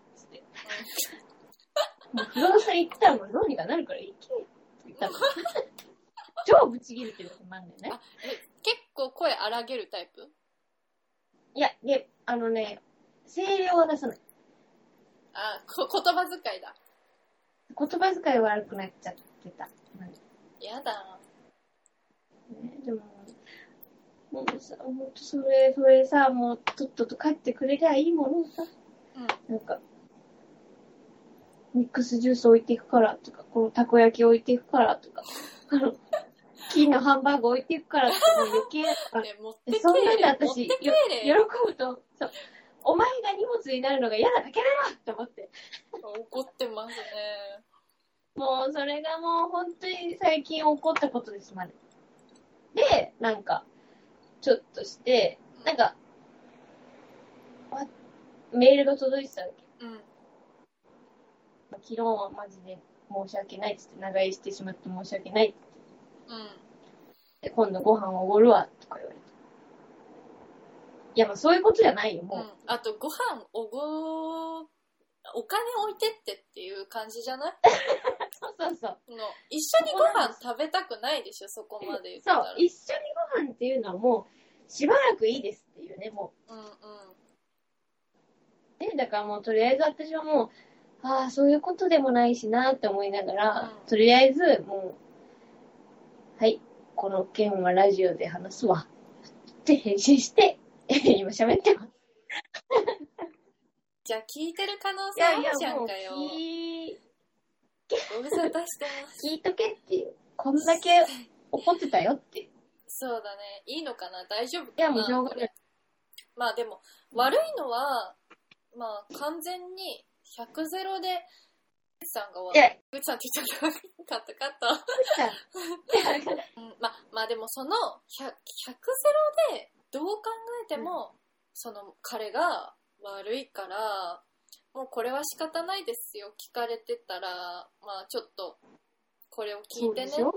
[2.12, 4.46] もう不動産行ったらもうどうにかなるから行けって
[4.86, 5.12] 言ったの。
[6.46, 8.00] 超ブチギレてることもあるんだよね
[8.62, 10.30] 結構声荒げるタイプ？
[11.54, 12.80] いや、で、あのね、
[13.26, 14.18] 声量は出さない。
[15.34, 16.74] あこ言葉遣いだ。
[17.76, 19.68] 言葉遣い悪くなっちゃってた。
[20.60, 21.18] やだ。
[22.50, 23.00] ね、でも、
[24.30, 28.62] もうさ、ほんとそれ、それさ、もうとっとと帰ってくれりゃいいものをさ、
[29.48, 29.54] うん。
[29.54, 29.80] なんか、
[31.76, 35.22] ミックスジュース置いていくからとか、このたこ焼き置いていくからとか、
[35.68, 35.92] あの、
[36.72, 38.94] 金のハンバーグ置いていくからとか、もう余計、あ
[39.82, 40.94] そんなんで私、喜れ。
[41.66, 42.30] ぶと、そう、
[42.82, 45.50] お前が荷物になるのが嫌だだけだろって思って。
[45.92, 47.04] 怒ってますね。
[48.36, 51.74] もう、それがもう本当に最近起こったことです、まで。
[52.74, 53.64] で、なんか、
[54.40, 55.94] ちょっとして、なんか、
[57.70, 57.86] わ
[58.52, 59.84] メールが届いてたわけ。
[59.84, 60.00] うん。
[61.70, 62.78] 昨日はマジで
[63.10, 65.64] 申し訳ないっつって、長居してしまって申し訳ないっつって、
[66.28, 66.48] うん。
[67.42, 69.22] で今度ご飯おごるわ、とか言われて。
[71.14, 72.38] いや、まあそういうことじゃないよ、もう。
[72.38, 72.50] うん。
[72.66, 73.14] あと、ご飯
[73.52, 74.60] おご、
[75.34, 77.52] お金置いてってっていう感じじゃない？
[78.38, 79.16] そうそうそう。
[79.16, 82.44] の一緒にご飯食べたくないでしょ、そこまで言ったら。
[82.44, 83.00] そう、一緒に
[83.44, 84.26] ご飯っていうのはも
[84.68, 86.64] う、しばらくいいですっていうね、もうんうん。
[86.64, 86.74] う。
[88.78, 90.50] ね、だからもうとりあえず私はもう、
[91.02, 94.94] ああ、そういうことでもないしなって思いながら、うんとりあえず、も
[96.38, 96.60] う、はい、
[96.94, 98.86] この件はラジオで話すわ。
[99.60, 101.92] って返信して、 今喋ってます。
[104.04, 106.12] じゃあ聞いてる可能性あるじゃ、もうんかよ。
[106.12, 106.96] 聞
[108.14, 109.26] ご無沙汰してます。
[109.26, 110.14] 聞いとけっていう。
[110.36, 111.04] こんだけ
[111.50, 112.48] 怒ってたよって。
[112.88, 113.62] そうだね。
[113.66, 114.24] いいのかな？
[114.26, 114.76] 大丈夫かな？
[114.76, 115.52] いや、もうしょうがない。
[116.34, 116.80] まあでも、
[117.12, 118.14] 悪いのは、
[118.76, 120.04] まあ完全に
[120.38, 121.24] 100ゼロで、
[122.00, 123.70] グッさんがいや、グッさんって言っちゃっ
[124.04, 124.18] た。
[124.18, 124.66] カットカット。
[126.56, 127.74] うん、まあ、まあでもその
[128.18, 128.32] 100, 100ゼ
[129.52, 130.22] ロでどう考
[130.64, 131.14] えても、
[131.54, 134.22] その彼が悪いから
[134.74, 136.34] もうこれは仕方ないですよ。
[136.38, 138.58] 聞かれてたらまあちょっと
[139.30, 140.12] これを聞いてね。
[140.18, 140.28] うん、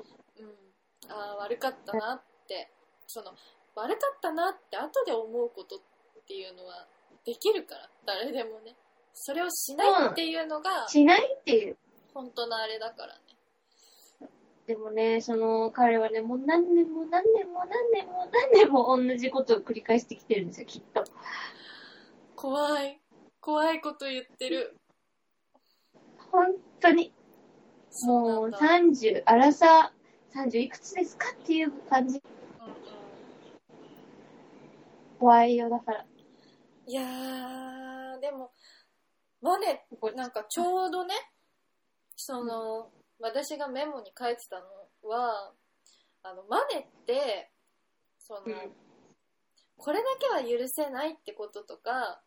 [1.11, 2.71] ああ悪かったなって。
[3.11, 3.33] その
[3.75, 5.79] 悪かったなって後で思うことっ
[6.27, 6.87] ていうのは
[7.25, 7.89] できるから。
[8.05, 8.75] 誰でもね
[9.13, 11.77] それをしないっていうのがしないっていう。
[12.13, 13.19] 本当のあれだからね
[14.65, 21.03] でもね、その彼はね、もう何年も何年も何年も何年も同じことを繰り返してきてるんですよ、きっと。
[22.35, 22.99] 怖い
[23.41, 24.77] 怖いこと言ってる
[26.31, 27.11] 本当に。
[28.03, 32.21] もうそうなんだ30、アラサー、30いくつですかっていう感じ。
[32.59, 32.73] うんうん
[35.19, 36.05] 怖いよ、だから。
[36.87, 37.68] いやー
[39.41, 41.13] マネなんかちょうどね
[42.15, 45.53] その、私がメモに書いてたのは
[46.23, 47.49] あのマネって
[48.19, 48.71] その、うん。
[49.77, 52.21] これだけは許せないってこととか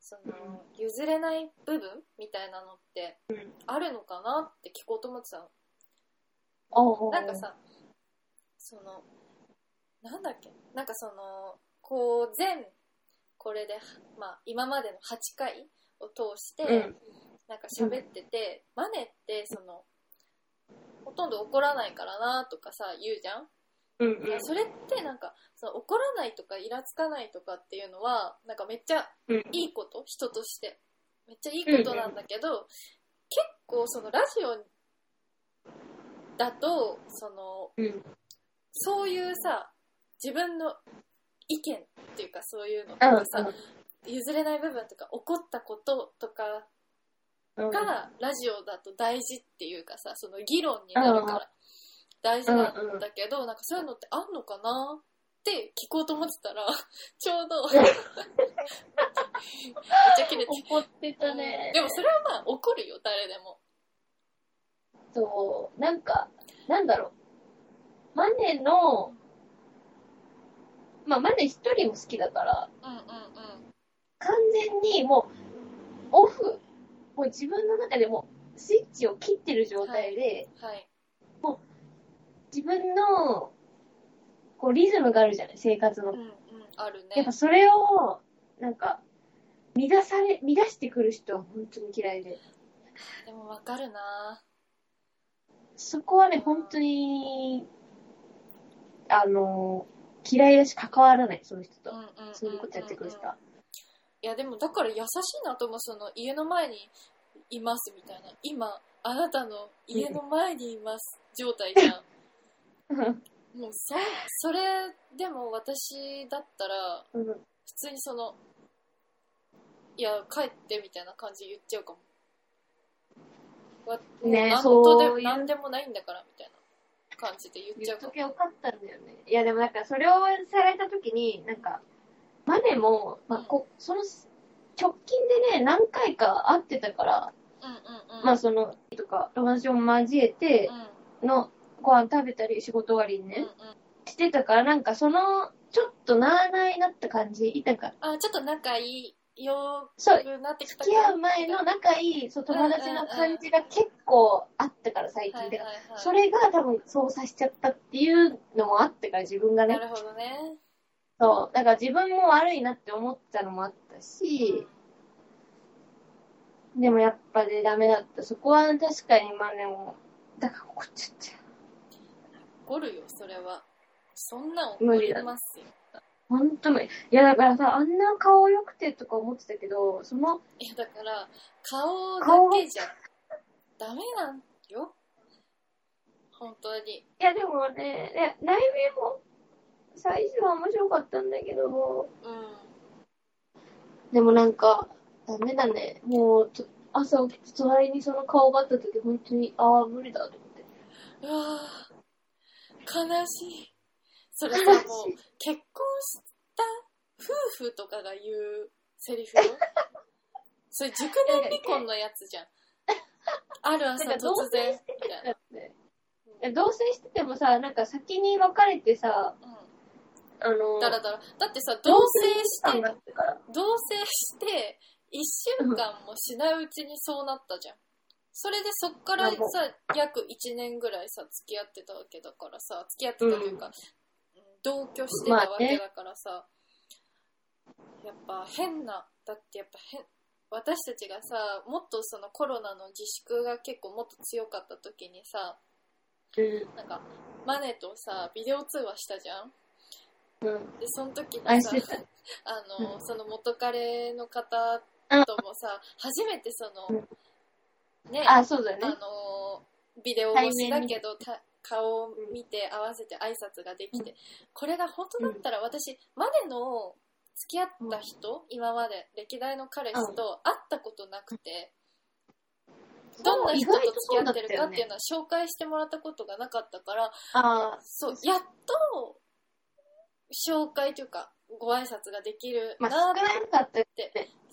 [0.00, 3.18] その、譲れない部分みたいなのって
[3.66, 7.10] あるのかなって聞こうと思ってたの。
[7.10, 7.54] なんかさ、
[8.58, 9.04] その、
[10.02, 12.66] なんだっけ、なんかその、こう、全、
[13.36, 13.78] これで、
[14.18, 15.68] まあ、今までの8回
[16.00, 16.96] を通して、うん
[17.48, 19.82] なんか喋ってて、マネって、その、
[21.04, 23.48] ほとんど怒らないからなとかさ、言うじゃん、
[23.98, 24.40] うんうん。
[24.40, 30.78] それってなんか、その怒らないとか、イラつかないとかっていうのは、なんかめっちゃうんいいこと、人として。
[31.26, 32.66] めっちゃいいことなんだけど、
[33.28, 34.64] 結構そのラジオ
[36.36, 38.04] だと、その、うん。
[38.72, 39.72] そういうさ、
[40.22, 40.76] 自分の
[41.48, 41.80] 意見っ
[42.16, 43.52] ていうかそういうのとうんかさ、
[44.10, 46.66] 譲れない部分とか怒ったこととか
[47.56, 47.70] うん。
[47.70, 51.50] がラジオだと大事っていうかさ、その議論になるから
[52.22, 56.66] 大事なんだけど、なんかそういうのってあんのかなって聞こうと思ってたら、
[57.18, 57.84] ちょうど、 めっ
[60.16, 60.50] ちゃ切れて。
[60.50, 61.70] 怒ってたね。
[61.74, 63.58] でもそれはまあ怒るよ、誰でも。
[65.12, 66.28] そう、なんか、
[66.68, 67.12] なんだろう。
[68.14, 69.14] マネの、
[71.06, 73.29] まあマネ一人も好きだから、うんうんうん。
[74.20, 76.60] 完全にもう、オフ、
[77.16, 80.86] もう自分の中でもうスイッチを切ってる状態で、はい。
[82.52, 83.52] 自分の、
[84.58, 86.18] こうリズムがあるじゃない、生活のうん。
[86.18, 86.32] うん、
[86.76, 87.32] あるねやっぱ。
[87.32, 88.20] それを、
[88.58, 89.00] なんか、
[89.74, 92.38] 乱され、乱してくる人は本当に嫌いで。
[93.24, 94.42] でもわかるな
[95.76, 97.66] そこはね、本当に、
[99.08, 99.86] あの、
[100.30, 101.92] 嫌いだし関わらない、その人と
[102.32, 103.36] そういうことやってくる人は。
[104.22, 105.02] いやでもだから優しい
[105.46, 106.88] なと思うその家の前に
[107.50, 108.28] いますみたいな。
[108.42, 112.02] 今あなたの家の前にいます状態じゃ
[112.94, 113.22] ん。
[113.58, 113.94] もうそ
[114.38, 114.60] それ
[115.16, 117.34] でも私だったらうん普
[117.76, 118.34] 通にその
[119.96, 121.98] いや帰ってみたいな感じで言っちゃうかも。
[123.86, 126.60] わねもうそうでなんでもないんだからみたいな
[127.20, 128.10] 感じで言っち言っゃうかも。
[128.10, 129.16] とけよかったんだよね。
[129.26, 130.12] いや、でもなんか、それを
[130.50, 131.80] されたときに、なんか、
[132.50, 134.02] マネも、まあ、こその、
[134.80, 135.20] 直近
[135.52, 137.32] でね、何回か会ってたから、
[137.62, 138.24] うんうんうん。
[138.24, 140.68] まあ、その、とか、友達も交えて
[141.22, 141.28] うん。
[141.28, 155.58] の、ご飯食べたり、仕事終わりにうんねうん、してたから、なんか、その、ちょっとなーなーになった感じ、なんか、あちょっと仲いいよそう、くなってきた付き合う前の仲いい、そう、友達の感じが結構あったから、最近で。
[155.58, 159.74] はいはいはいそれが多分そうさしちゃったっていうのもあってから、自分がね。
[159.74, 159.80] な。
[159.80, 160.56] るほどね
[161.20, 161.54] そう。
[161.54, 164.66] だから自分も悪いなって思ったのもあったし、
[166.74, 168.22] でもやっぱりダメだった。
[168.22, 169.96] そこは確かにまあでも、
[170.38, 171.38] だから怒っちゃったよ。
[172.66, 173.64] 怒るよそれは
[174.14, 175.64] そんなん怒りますよ
[176.28, 176.86] ほんと無理。
[176.86, 181.28] いやだからさ、あんな顔良くてとか思ってたけど、その、いやだから
[181.62, 182.84] 顔だけじゃ
[183.76, 184.94] ダメなんよ
[186.38, 189.20] 本当にいやでもね、内面も
[189.96, 192.70] 最初は面白かったんだけど、うん
[194.12, 194.88] でもなんか、
[195.26, 196.00] ダメだね。
[196.04, 200.64] もう、と朝起きて隣にその顔があった時、本当に、ああ、無理だと思って。
[201.22, 203.74] うわぁ、悲しい。
[204.32, 204.82] それさ、もう、
[205.38, 206.18] 結婚し
[206.56, 206.64] た
[207.20, 209.44] 夫婦とかが言うセリフよ。
[210.70, 212.46] それ、熟年離婚のやつじゃん。
[213.62, 215.34] ある朝突然棲して、みたいな。
[216.40, 219.59] て同棲しててもさ、なんか先に別れてさ、う
[220.40, 220.80] あのん。
[220.80, 221.18] だらだら。
[221.38, 222.82] だってさ、同同棲棲して。
[223.52, 223.76] 同棲
[224.06, 224.78] して、
[225.10, 227.76] 一週間もしないうちにそうなったじゃん。
[228.32, 229.36] それでそっからさ、
[229.96, 233.72] 約1年ぐらいさ、付き合ってたわけだからさ、付き合ってたというか、うん
[234.62, 236.46] 同居してたわけだからさ、
[238.04, 240.04] やっぱ変な、だってやっぱ変、
[240.50, 245.58] 私たちがさ、もっとそのコロナの自粛が結構もっと強かった時にさ、
[246.36, 246.76] うん。
[246.76, 247.00] なんか、
[247.46, 249.52] マネとさ、ビデオ通話したじゃん
[250.42, 250.80] うん。
[250.80, 251.72] で、その時あ、にさ。
[252.44, 253.06] あの、うん。
[253.06, 254.80] その元彼の方
[255.26, 257.02] ともさ、初めてその、
[258.10, 258.78] ね、あ、そうだね。
[258.82, 259.62] あの、
[260.02, 264.14] ビデオ越しだけど、た顔を見て合わせて挨拶ができて、
[264.52, 266.94] これが本当だったら私、までの
[267.34, 271.72] 付き合った人、今まで歴代の彼氏と会ったことなくて、
[273.22, 279.19] どんな人と付き合ってるかっていうのは紹介してもらったことがなかったから、あそう、やっと、
[280.32, 283.86] 紹介というか、ご挨拶ができるまあ、な少なかって、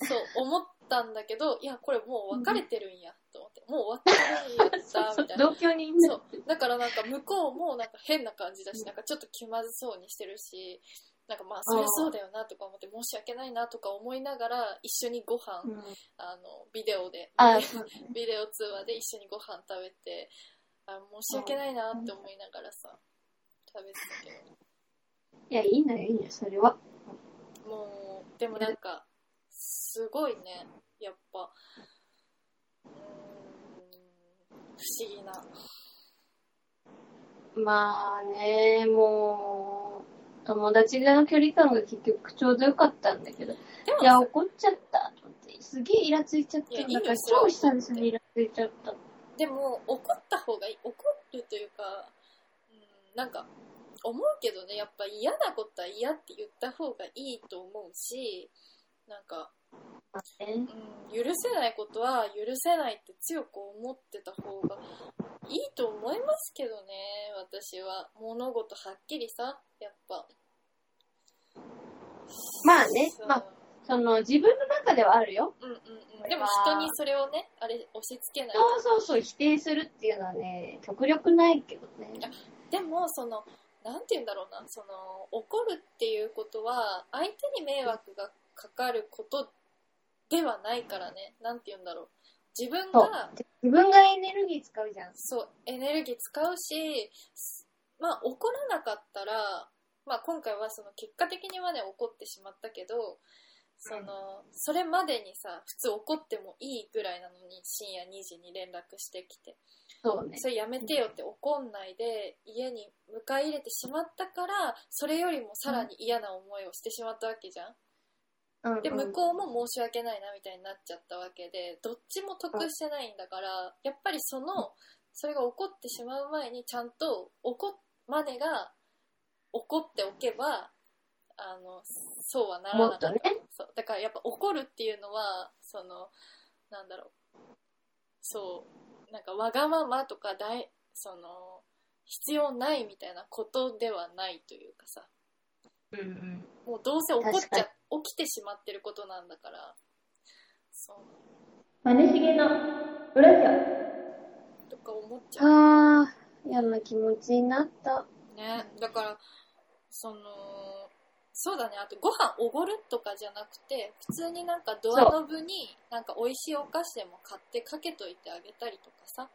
[0.01, 5.45] そう思ったんだけど、いや、これもう別れてるんや、と思って、もう終わってるんやった、みたいな。
[5.45, 6.43] 同居人だそう。
[6.47, 10.81] だからなんか向こうもなんか変な感じだし、なんかちょっと気まずそうにしてるし、
[11.27, 15.83] なんかまあそりゃそうだよなとか思って申し訳ないなとか思いながら一緒にご飯、うん。
[16.17, 17.31] あの、ビデオで、
[18.15, 20.29] ビデオ通話で一緒にご飯食べて、
[20.85, 22.97] あ申し訳ないなって思いながらさ、
[23.67, 24.66] 食べてたけ
[25.49, 26.77] いや、いいのよ、いいのよ、それは。
[27.63, 29.05] ど、もう、でもなんか、
[29.49, 30.67] すごいね、
[30.99, 31.51] やっぱ、
[32.85, 32.93] うーん、
[34.77, 35.31] 不思議な。
[37.55, 40.03] まあね、も
[40.43, 43.57] う、友達の距離感が結局ちょうどよかったんだけど、い
[44.03, 46.87] や、怒っちゃったと思って、すげえイラついちゃった。
[46.87, 48.93] なんか超久々にイラついちゃった。
[49.37, 50.93] でも怒った方がいい怒
[51.33, 52.09] るというか、
[52.71, 53.45] うん、なんか
[54.03, 58.49] 思うけどねやっぱ嫌なことは嫌って言った方がいいと思うし
[59.07, 59.51] なんか、
[60.39, 60.67] ね
[61.09, 64.77] うん、許せないことは許せないって強く思ってた方が
[65.49, 66.93] いいと思いますけどね
[67.37, 68.09] 私は。
[68.19, 70.27] 物事はっきりさやっぱ。
[72.65, 73.45] まあねまあ
[73.87, 75.53] その、自分の中ではあるよ。
[75.61, 75.77] うんうん
[76.21, 78.55] うん、でも人にそれをねあれ押し付けない。
[78.57, 82.11] そうそうそう、否定するっていうのはね、極力ないけどね。
[82.69, 83.45] でもその
[83.87, 89.49] なんて言うんだろうなその怒るっていうことは相手に迷惑がかかること
[90.29, 92.07] ではないからねなんて言うんだろう
[92.59, 93.29] 自分が。
[93.63, 95.15] 自分がエネルギー使うじゃん。
[95.15, 97.09] そうエネルギー使うし
[97.99, 99.69] まあ怒らなかったら、
[100.05, 103.19] まあ、今回はその結果的にはね怒ってしまったけど
[103.79, 109.55] そのそれまでにさ普通怒ってもいいぐらいなのに深夜2時に連絡してきて
[110.03, 110.37] そうね。
[110.37, 117.75] それやめてよって怒んないで家に迎え入れてしまったからそれよりもさらに嫌な思いをしてしまったわけじゃん。
[118.63, 118.77] うん。
[118.77, 118.81] うん。
[118.83, 124.73] で向こうも申し訳ないなみたいになっちゃったわけでどっちも得してないんだからやっぱりその
[125.13, 127.71] それが起こってしまう前にちゃんと怒っ
[128.07, 128.71] マネが
[129.51, 130.71] 怒っておけば
[131.37, 131.81] あの
[132.21, 133.11] そうはならなかった。
[133.11, 133.21] ね。
[133.51, 133.73] そう。
[133.75, 136.09] だからやっぱ怒るっていうのはその
[136.69, 137.37] なんだろう。
[138.21, 141.61] そうなんかわがままとか大その
[142.05, 145.07] 必要ないみたいなことではないというかさ。
[145.91, 146.45] うんうん。
[146.65, 147.63] もうどうせ起こっち確ゃ
[148.03, 149.75] 起きてしまってることなんだから。
[150.71, 150.97] そう。
[151.83, 152.45] マネしげの
[153.15, 153.43] 裏ジ
[154.69, 155.49] とか思っちゃう。
[155.49, 156.15] ああ、
[156.45, 158.05] 嫌な気持ちになった。
[158.35, 158.69] ね。
[158.79, 159.17] だから
[159.89, 160.86] その
[161.39, 161.77] そうだね。
[161.77, 169.29] あとご飯おごるとかじゃなくて普通になんかドアノブになんか美味しいお菓子でも買ってかけといてあげたりとかさ。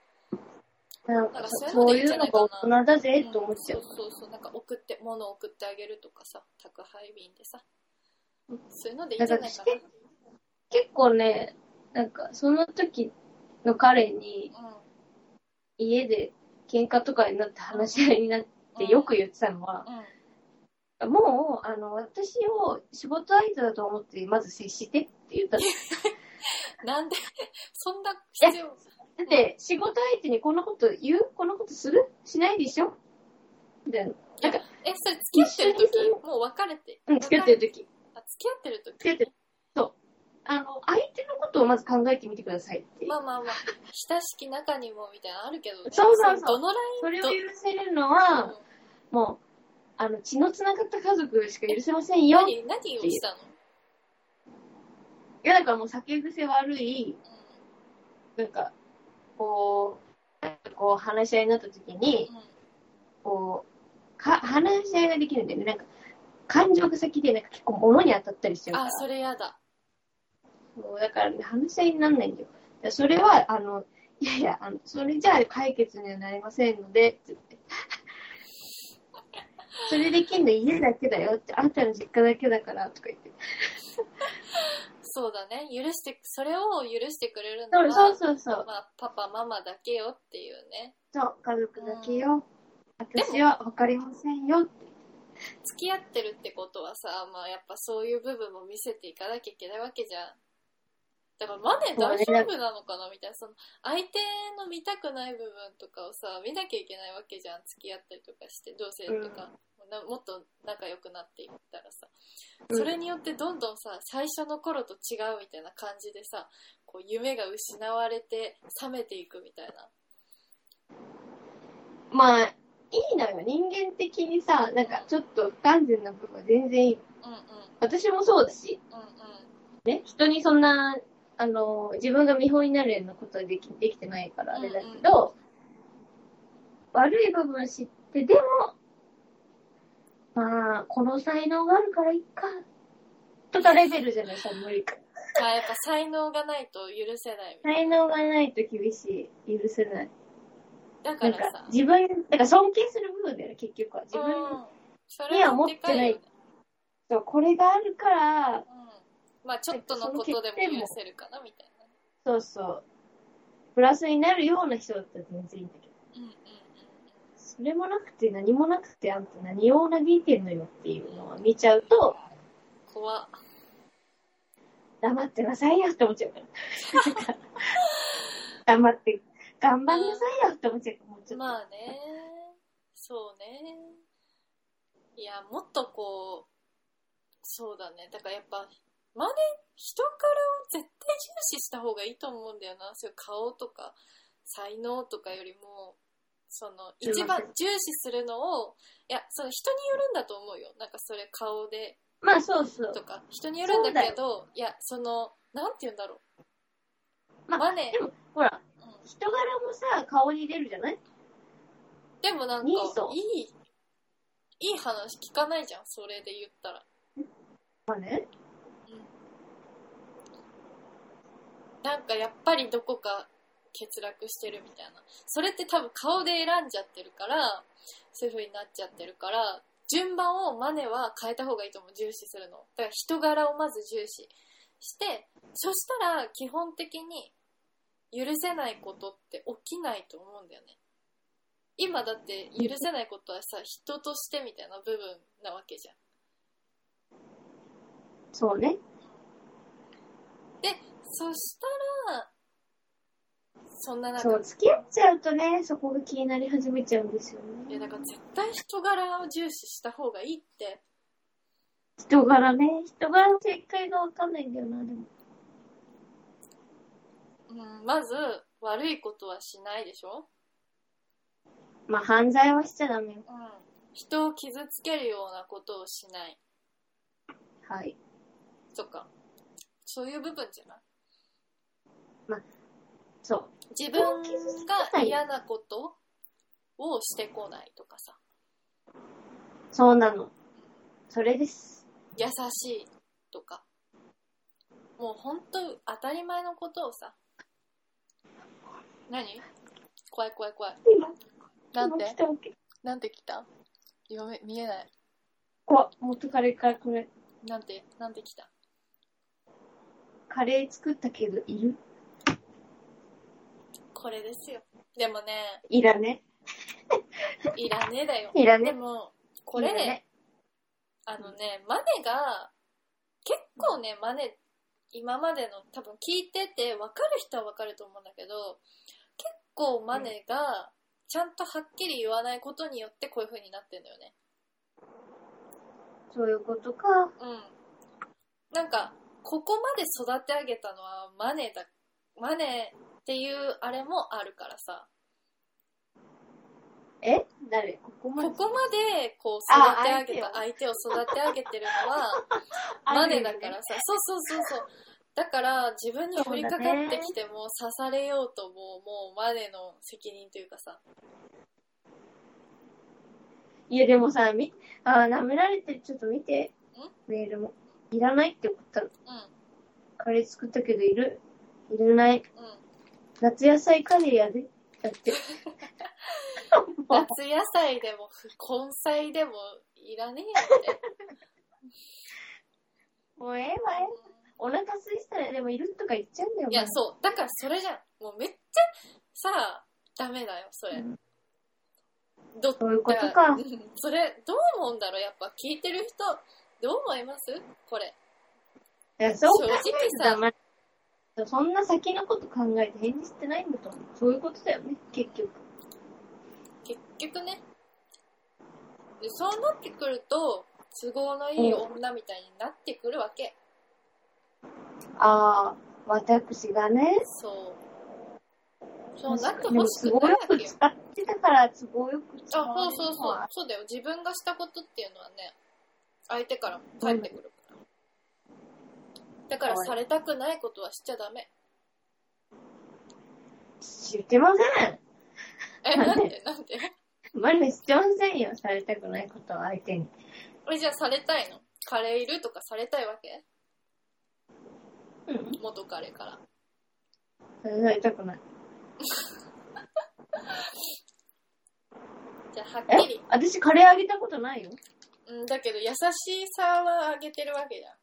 [1.07, 3.83] なんかそういうのが大人だぜと思っちゃう。
[3.83, 4.31] そうそうそう。
[4.31, 6.43] なんか送って物を送ってあげるとかさ。
[6.61, 7.61] 宅配便でさ。
[8.49, 9.65] そういうのでいいんじゃないかな。
[9.65, 9.91] だから
[10.71, 11.55] 結構ね、
[11.93, 13.13] なんかその時
[13.65, 14.53] の彼に
[15.79, 16.33] 家で
[16.69, 18.45] 喧嘩とかになって話し合いになっ
[18.77, 19.95] てよく言ってたのは、うん。
[19.99, 20.05] うん
[21.07, 25.65] もう、あの、私を仕事相手だと思って、まず接してって言ったの。
[26.85, 27.17] なんで
[27.73, 28.67] そんな必要？
[28.67, 28.73] だ
[29.25, 31.31] って、仕事相手にこんなこと言う？
[31.37, 32.13] こんなことする？
[32.25, 32.95] しないでしょ？
[33.87, 34.15] みたいな。
[34.43, 36.27] なんか、えそれ付き合ってる時？
[36.27, 37.01] もう別れて？
[37.07, 37.87] うん、付き合ってる時。
[38.15, 38.93] あ付き合ってる時？
[38.93, 39.33] 付き合ってる。
[39.77, 39.93] そう。
[40.45, 43.07] あの、相手のことをまず考えてみてくださいって。
[43.07, 43.55] まあまあまあ、
[44.09, 45.91] 親しき中にもみたいなのあるけどね。
[45.93, 48.53] そうそうそうどのラそれを許せるのは、
[49.13, 49.52] もう、
[50.03, 52.41] あの、血の繋がった家族しか許せませんよ。
[52.49, 53.37] い何、何をしたの？
[55.45, 57.15] や、だからもう酒癖悪い、
[58.37, 58.73] なんか、
[59.39, 59.99] こ
[60.43, 62.31] う、こう話し合いになった時に、
[63.23, 63.65] こ
[64.19, 65.67] う、か、話し合いができるんだよね。
[65.67, 65.85] なんか、
[66.49, 68.87] 感情が先で、なんか結構物に当たったりしちゃうから。
[68.87, 69.57] あ、それやだ。
[70.77, 72.49] そうだからね、話し合いにならないんだよ。
[72.83, 73.85] だそれは、あの、
[74.19, 77.57] いやいや、あの、それじゃあ解決にはなりませんので、つって。
[79.89, 83.31] それできんの家だけだよって、あんたの実家だけだから、とか言って。
[85.03, 85.69] そうだね。
[85.71, 88.65] 許して、それを許してくれるのは、そうそうそうそう。
[88.65, 90.95] まあ、パパ、ママだけよっていうね。
[91.13, 92.45] そう、家族だけよ。
[92.99, 94.83] 私はわかりませんよって。
[95.65, 100.33] 付き合ってるってことはさ、まあやっぱそういう部分も見せていかなきゃいけないわけじゃん。
[101.39, 104.19] だからマネ大丈夫なのかなみたいな、その相手
[104.57, 107.63] の見たくない部分とかをさ、見なきゃいけないわけじゃん。
[107.67, 109.59] 付き合ったりとかして、同性とか、な
[110.03, 112.07] もっと仲良くなっていったらさ。
[112.69, 116.49] うんそれによってどんどんさ、最初の頃と違うみたいな感じでさ、
[116.87, 119.89] こう夢が失われて冷めていくみたいな。
[122.13, 122.55] まあ、い
[123.15, 123.43] いのよ。
[123.45, 126.99] 人間的にさ、なんかちょっと不完全な部分は全然いい。
[127.25, 127.39] うんうん。
[127.81, 129.07] 私もそうだし、うんうん。
[129.85, 130.97] ね、人にそんな、
[131.39, 135.35] あの、自分が見本になるようなことはできできてないからあれだけど、
[136.93, 138.41] 悪い部分知って、でも、
[140.35, 142.47] まあ、この才能があるからいいか、
[143.51, 144.97] とかレベルじゃない、さ、無理か。
[145.41, 150.11] あやっぱ才能がないと許せない才能がないと厳しい、許せない。
[151.05, 151.13] な。
[151.13, 154.05] だからさ、、自分、だから尊敬する部分だよね、結局は。
[154.05, 154.27] 自分、
[155.31, 156.21] には持ってない
[157.11, 158.65] そうこれがあるから、うん、
[159.45, 161.71] まあちょっとのことでも許せるかなみたい
[162.25, 162.33] な。
[162.33, 162.85] そうそう、
[163.75, 165.82] プラスになるような人だったら全然いいんだけど。
[167.63, 172.17] それもなくて何もなくてあんた何を嘆いてんのよっていうのを見ちゃうと、
[172.89, 172.93] うん。
[172.93, 173.29] 怖っ。
[175.01, 177.39] 黙ってなさいよって思っちゃうから。
[178.67, 179.21] 黙って、
[179.61, 181.37] 頑張んなさいよって思っちゃうから、もうちょっと。
[181.37, 182.01] まあね、
[182.97, 183.95] そうね。
[185.15, 188.09] いや、もっとこう、そうだね。
[188.11, 188.69] だからやっぱ、
[189.15, 189.33] 真似、
[189.77, 192.93] 人からを絶対重視した方がいいと思うんだよな。
[192.97, 193.95] そういう顔とか、
[194.45, 195.95] 才能とかよりも、
[196.55, 198.77] その、一番重視するのを、
[199.09, 200.75] いや、その人によるんだと思うよ。
[200.79, 202.93] なんかそれ顔でまあそうそう。
[202.93, 206.43] とか、人によるんだけど、いや、その、なんて言うんだろう。
[207.49, 210.99] まあマネでも、ほら、うん人柄もさ、顔に出るじゃない？
[212.21, 212.69] でもなんか、
[213.13, 213.55] いい、
[214.61, 216.85] いい話聞かないじゃん、それで言ったら。
[217.87, 218.29] まあね。
[221.83, 223.29] なんかやっぱりどこか
[223.73, 225.03] 欠落してるみたいな。
[225.27, 227.65] それって多分顔で選んじゃってるから、
[228.13, 232.59] そういう風になっちゃってるから、順番をマネは変えた方がいいと思う、重視するの。
[232.77, 234.29] だから人柄をまず重視
[234.81, 237.33] して、そしたら基本的に
[238.13, 240.79] 許せないことって起きないと思うんだよね。
[241.77, 245.95] 今だって許せないことはさ、人としてみたいな部分なわけじゃん。
[248.33, 248.77] そうね。
[250.63, 250.71] で、
[251.11, 251.67] そした
[252.13, 252.31] ら、
[253.85, 257.87] そんな中そう、付き合っちゃうとね、そこが気になり始めちゃうんですよいや、ね。
[257.89, 260.81] だから絶対人柄を重視した方がいいって。
[261.99, 262.85] 人柄ね。
[262.87, 265.03] 人柄の正解がわかんないんだよな、でも。
[267.49, 268.15] うん、まず、
[268.61, 270.29] 悪いことはしないでしょ
[271.89, 273.25] まあ、犯罪はしちゃダメよ。
[273.29, 273.49] うん。
[273.93, 276.39] 人を傷つけるようなことをしない
[277.67, 277.97] はい。
[278.77, 279.09] とか。
[279.85, 282.43] そういう部分じゃない
[283.23, 283.62] そう。
[283.79, 284.23] 自分
[284.93, 285.97] が嫌なこと
[286.79, 288.15] をしてこないとかさ。
[289.71, 290.31] そうなの。
[291.09, 291.87] それです。
[292.19, 292.87] 優しい
[293.31, 293.63] とか。
[294.99, 297.15] もう本当当たり前のことをさ。
[299.11, 299.41] 何？
[300.11, 300.77] 怖い怖い怖い。
[300.95, 301.09] 今、
[301.73, 302.17] なんて？
[302.83, 303.45] なんて来た？
[304.11, 304.91] 読め、見えない。
[305.65, 307.09] 怖っ元カレからこれ、
[307.47, 308.49] なんて、なんて来た？
[310.29, 311.75] カレー作ったけど、いる
[314.03, 314.61] これですよ。
[314.97, 316.25] でもね、いらね。
[317.57, 318.33] いらねえだよ。
[318.35, 318.65] いらね。
[318.65, 319.13] でも、
[319.45, 320.05] これ、ね
[321.07, 322.51] あのね、マネが、
[323.25, 324.37] 結構ね、マネ、
[324.91, 328.59] 今までの多分聞いてて分かる人は分かると思うんだけど、
[329.17, 330.73] 結構マネが
[331.07, 334.15] ちゃんとはっきり言わないことによってこういう風になってんだよね。
[336.13, 336.89] そういうことか。
[337.21, 337.41] うん。
[338.51, 338.93] なんか、
[339.23, 341.65] ここまで育て上げたのはマネだ
[342.21, 344.87] マネっていうあれもあるからさ。
[347.03, 347.27] え？
[347.51, 347.81] 誰？
[347.83, 348.29] ここまで？
[348.31, 349.75] ここまでこうあ
[350.05, 352.25] 育て上げた相手を育て上げてるのは
[352.87, 354.69] マネだからさ、そうそうそうそう。
[355.17, 360.81] だから自分に降りかかってきても刺されようとももうマネの責任というかさ。
[363.69, 364.53] いや、でもさ、み、
[364.85, 366.53] あー、舐められてる、ちょっと見て。
[366.77, 367.11] ん？
[367.11, 367.53] メールも。
[367.91, 368.87] いらないって送ったの。
[368.87, 368.91] う
[369.99, 371.21] カレー作ったけど、いる？
[371.71, 372.19] いらない。
[372.21, 372.62] んうん
[373.23, 374.43] 夏野菜カレーやで。
[374.83, 375.13] だって。
[376.89, 378.11] 夏野菜でも
[378.67, 379.33] 根菜でも
[379.77, 380.81] いらねえよって。
[383.17, 383.89] もうええわ、ええわ
[384.39, 386.49] お腹空いてたらでもいるとか言っちゃうんだよ。
[386.51, 387.03] いやそう。
[387.03, 387.81] だからそれじゃん。
[388.03, 388.37] もうめっちゃ
[389.15, 389.65] さ
[389.97, 390.99] ダメだよそれ、うん。
[392.41, 393.29] どそういうことか。
[393.29, 393.73] うん。
[393.77, 395.01] それどう思うんだろう？
[395.01, 396.05] やっぱ聞いてる人
[396.61, 397.41] どう思います？
[397.71, 397.95] これ。
[398.99, 400.33] いや、そう考正直えてたら、ま
[401.27, 403.81] そんな先のこと考えて返事してないんだと思う。
[403.95, 405.31] そういうことだよね、結局。
[406.65, 407.41] 結局ね。
[409.03, 410.47] でそうなってくると
[410.81, 413.35] 都合のいい女みたいになってくるわけ、
[414.99, 415.57] ああ、
[415.87, 417.01] 私がね。
[417.05, 417.63] そう。
[418.97, 420.39] そうなってほしくないわけよ。
[420.39, 422.77] く使ってたから都合よく使あわれる。
[422.77, 423.27] そうそうそう。
[423.29, 423.63] そうだよ。
[423.69, 425.35] 自分がしたことっていうのはね
[426.09, 427.31] 相手からも返ってくる
[429.33, 431.27] だからされたくないことはしちゃダメ。
[433.61, 434.79] 知ってません。
[435.65, 436.23] えなんで？
[436.23, 436.59] なんで？
[437.15, 439.87] マジ知ってませんよ、されたくないことは相手に。
[440.53, 441.41] えじゃあされたいの？
[441.65, 443.25] カレーいるとかされたいわけ？
[445.09, 445.39] うん。
[445.41, 446.19] 元カレから。
[447.43, 448.21] されたくない。
[452.35, 453.01] じゃあはっえきり。
[453.09, 454.51] 私カレーあげたことないよ。
[455.09, 457.75] うんだけど優しさはあげてるわけじゃん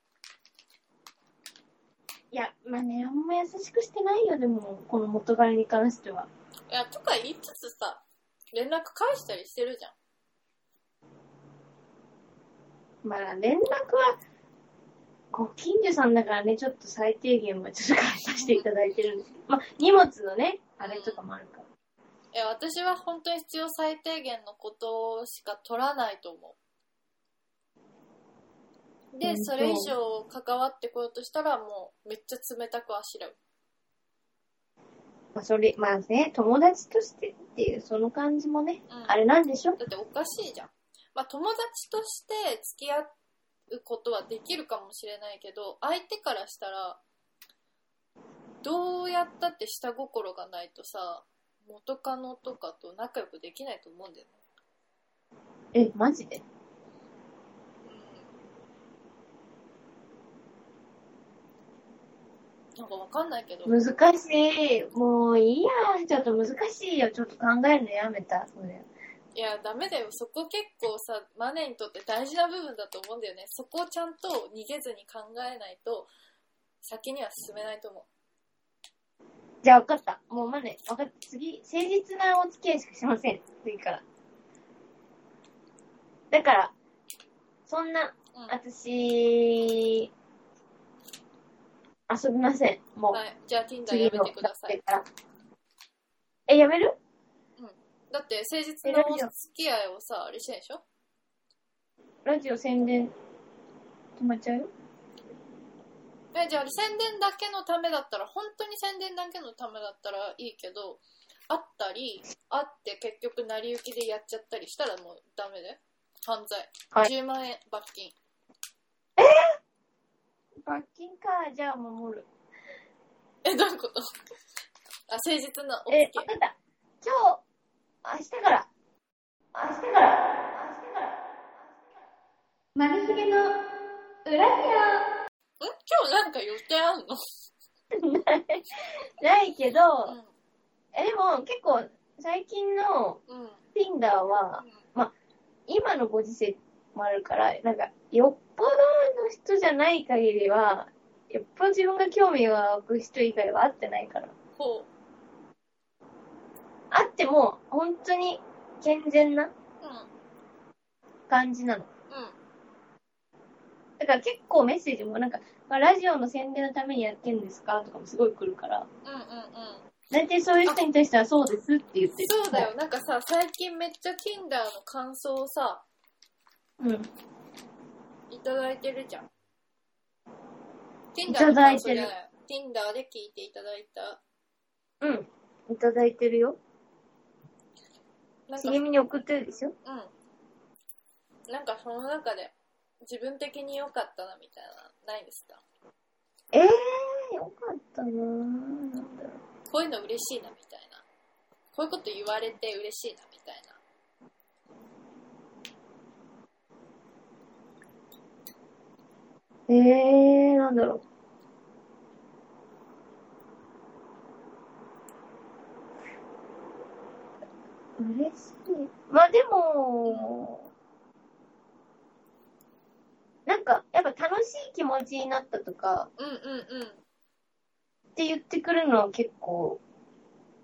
[2.31, 6.27] いや、まあね、あんま優しくしてないよ、でも、この元彼に関しては。
[6.69, 8.03] いやとか言いつつさ
[8.53, 9.91] 連絡返したりしてるじゃん
[13.03, 14.19] まあ連絡は、
[15.31, 19.45] ご近所さんだからね、ちょっと最低限はちょっと返させていただいてるんですけど。
[19.47, 21.63] まあ、荷物のね、あれとかもあるから。
[22.31, 26.68] いや私は本当に必要最低限のことしか取らないと思う
[29.17, 33.35] でそれ以上関わってこようとしたらもうめっちゃ冷たくあしらう。
[35.33, 39.11] まあ、それ、まあね、友達としてっていう、その感じもね、うん。
[39.11, 39.75] あれなんでしょ？
[39.77, 40.69] だっておかしいじゃん。
[41.13, 42.33] まあ友達として
[42.63, 46.99] 付き合うことはできるかもしれないけど、相手からしたら、
[48.63, 51.23] どうやったって下心がないとさ、
[51.67, 54.31] 元カノとかと仲良くできないと思うんだよね。
[55.73, 56.41] え、マジで？
[62.79, 63.83] なんかわかんないけど、難
[64.17, 64.83] しい。
[64.97, 65.69] もういいや。
[66.07, 67.11] ちょっと難しいよ。
[67.11, 68.47] ちょっと考えるのやめた。
[68.47, 68.81] それ。
[69.35, 70.07] いや、ダメだよ。
[70.11, 73.43] そこ結構さ、マネにとって大事な部分だと思うんだよね。
[73.47, 76.07] そこをちゃんと逃げずに考えないと、
[76.81, 78.03] 先には進めないと思う。
[79.61, 80.21] じゃあ分かった。
[80.29, 81.11] もうまね、分かった。
[81.27, 83.41] 次、誠実なお付き合いしかしません。
[83.65, 84.03] 次から。
[86.31, 86.71] だから、
[87.65, 88.47] そんな、うん。
[88.47, 90.11] 私、
[92.09, 92.79] 遊びません。
[92.95, 93.13] もう。
[93.13, 93.37] はい。
[93.47, 94.81] じゃあ Tinder やめてください。
[96.47, 96.93] え、やめる？
[98.11, 100.81] だって誠実なお付き合いをさ、あれしてんでしょ？
[102.23, 103.11] ラジオ宣伝、
[104.19, 104.57] 止まっちゃう？
[104.57, 104.67] よ。
[106.33, 110.99] え、じゃあ宣伝だけのためだったら、本当に宣伝だけのためだったらいいけど、
[111.47, 115.77] 会ったり、会って結局成り行きでやっちゃったりしたらもうダメで？
[116.25, 116.67] 犯罪。
[116.89, 118.11] はい10万円罰金。
[120.69, 122.27] 罰金か、じゃあ守る。
[123.43, 124.01] え、どういうこと？
[125.09, 126.55] あ、誠実なおえ、分かった。
[127.03, 127.11] 今
[128.13, 128.67] 日、明日から。
[129.55, 130.05] 明日から。
[130.05, 131.19] 明日から。
[132.75, 133.53] マミヒゲの裏
[134.25, 134.45] 切らん
[135.57, 137.17] 今日なんか予定あんの？
[139.23, 139.79] ないけど、
[140.93, 141.81] え、でも結構
[142.19, 143.41] 最近のうん。
[143.41, 143.49] うん。
[143.75, 144.63] Tinder は、
[145.65, 146.55] 今のご時世
[146.93, 150.89] もあるから、なんか4この人じゃない限りは、
[151.29, 154.27] よっぽど自分が興味を湧く人以外は会ってないから。
[154.57, 156.03] ほう。
[156.89, 158.41] 会っても、本当に
[158.83, 159.51] 健全なうん。
[161.29, 161.85] 感じなの。
[161.85, 161.87] うん。
[163.99, 165.39] だから結構メッセージもなんか、
[165.69, 167.81] まあ、ラジオの宣伝のためにやってんですか？
[167.85, 169.21] とかもすごい来るから、うんうんうん。
[170.09, 172.27] 大体そういう人に対してはそうですって言ってる。
[172.29, 172.75] そうだよ。
[172.75, 175.83] なんかさ、最近めっちゃ Tinder の感想をさ、
[176.79, 177.09] うん。
[178.31, 179.29] いただいてるじゃん。
[181.15, 182.01] Tinder いただいてる
[182.47, 184.21] Tinder で聞いていただいた。
[185.01, 185.27] うん。
[185.73, 186.57] いただいてるよ。
[188.47, 189.69] なんか、茂みに送ってるでしょ？
[189.69, 191.51] うん。
[191.51, 192.51] なんかその中で
[193.01, 194.63] 自分的に良かったなみたい
[195.05, 195.61] な、ないですか？
[196.51, 198.11] ええー、よかったな。
[199.71, 200.97] こういうの嬉しいなみたいな。
[201.75, 203.78] こういうこと言われて嬉しいなみたいな。
[209.69, 211.01] ええー、なんだろう。
[218.03, 218.89] 嬉しい。
[219.11, 220.71] まあでも、
[223.45, 226.31] なんか、やっぱ楽しい気持ちになったとかうんうん
[226.81, 226.87] うん。
[226.87, 226.89] っ
[228.15, 229.79] て言ってくるのは結構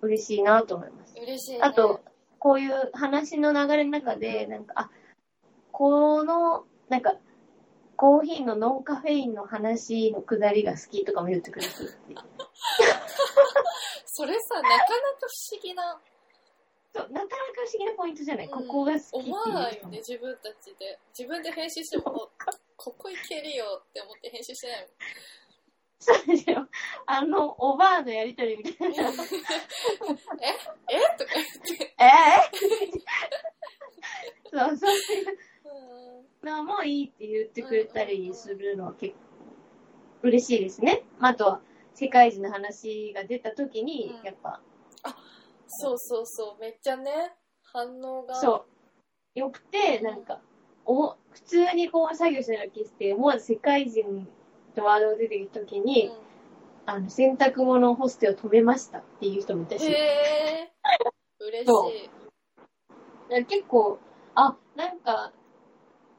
[0.01, 1.14] 嬉しいなと思います。
[1.22, 1.60] 嬉しい、ね。
[1.62, 2.01] あと、
[2.39, 4.89] こういう話の流れの中で、なんか、あ、
[5.72, 7.16] この、なんか、
[7.97, 11.71] コーヒーのノンカフェインの話のくだりが好きとかも言ってくれて。
[14.05, 14.85] それさ、なかなか
[15.21, 15.99] 不思議な、
[16.93, 17.35] そう、なかなか
[17.65, 20.99] 不思議なポイントじゃない、うんここが好き思わないよね、自分たちで。
[21.17, 22.31] 自分で編集しても、お
[22.77, 24.89] ここいけるよって思って編集してないもん。
[25.99, 26.67] そうですよ。
[27.05, 29.09] あの、おばあのやりとりみたいな。
[29.09, 29.13] え？
[30.89, 30.99] え？
[31.17, 31.45] とか言っ
[31.77, 31.95] て。
[31.97, 32.03] え？
[34.53, 35.37] ー、 そう、そういう
[36.45, 39.19] のもいいって言ってくれたりするのは結構
[40.23, 41.03] 嬉しいですね。
[41.19, 41.61] まあ、あとは、
[41.93, 44.61] 世界人の話が出た時にうん、やっぱ、
[45.67, 47.33] そうそうそう、めっちゃね、
[47.63, 48.35] 反応が。
[48.35, 48.65] そ
[49.35, 50.41] う、よくて、なんか、
[50.85, 54.27] お普通にこう作業してる時って、思わず世界人
[54.75, 56.15] とワードが出てきた時に、うん。
[56.87, 60.71] あの、洗濯物ホステを止めましたっていう人もいたし、へえ。
[61.39, 63.45] 嬉そしい。
[63.45, 63.99] 結構、
[64.35, 65.33] あ、なんか、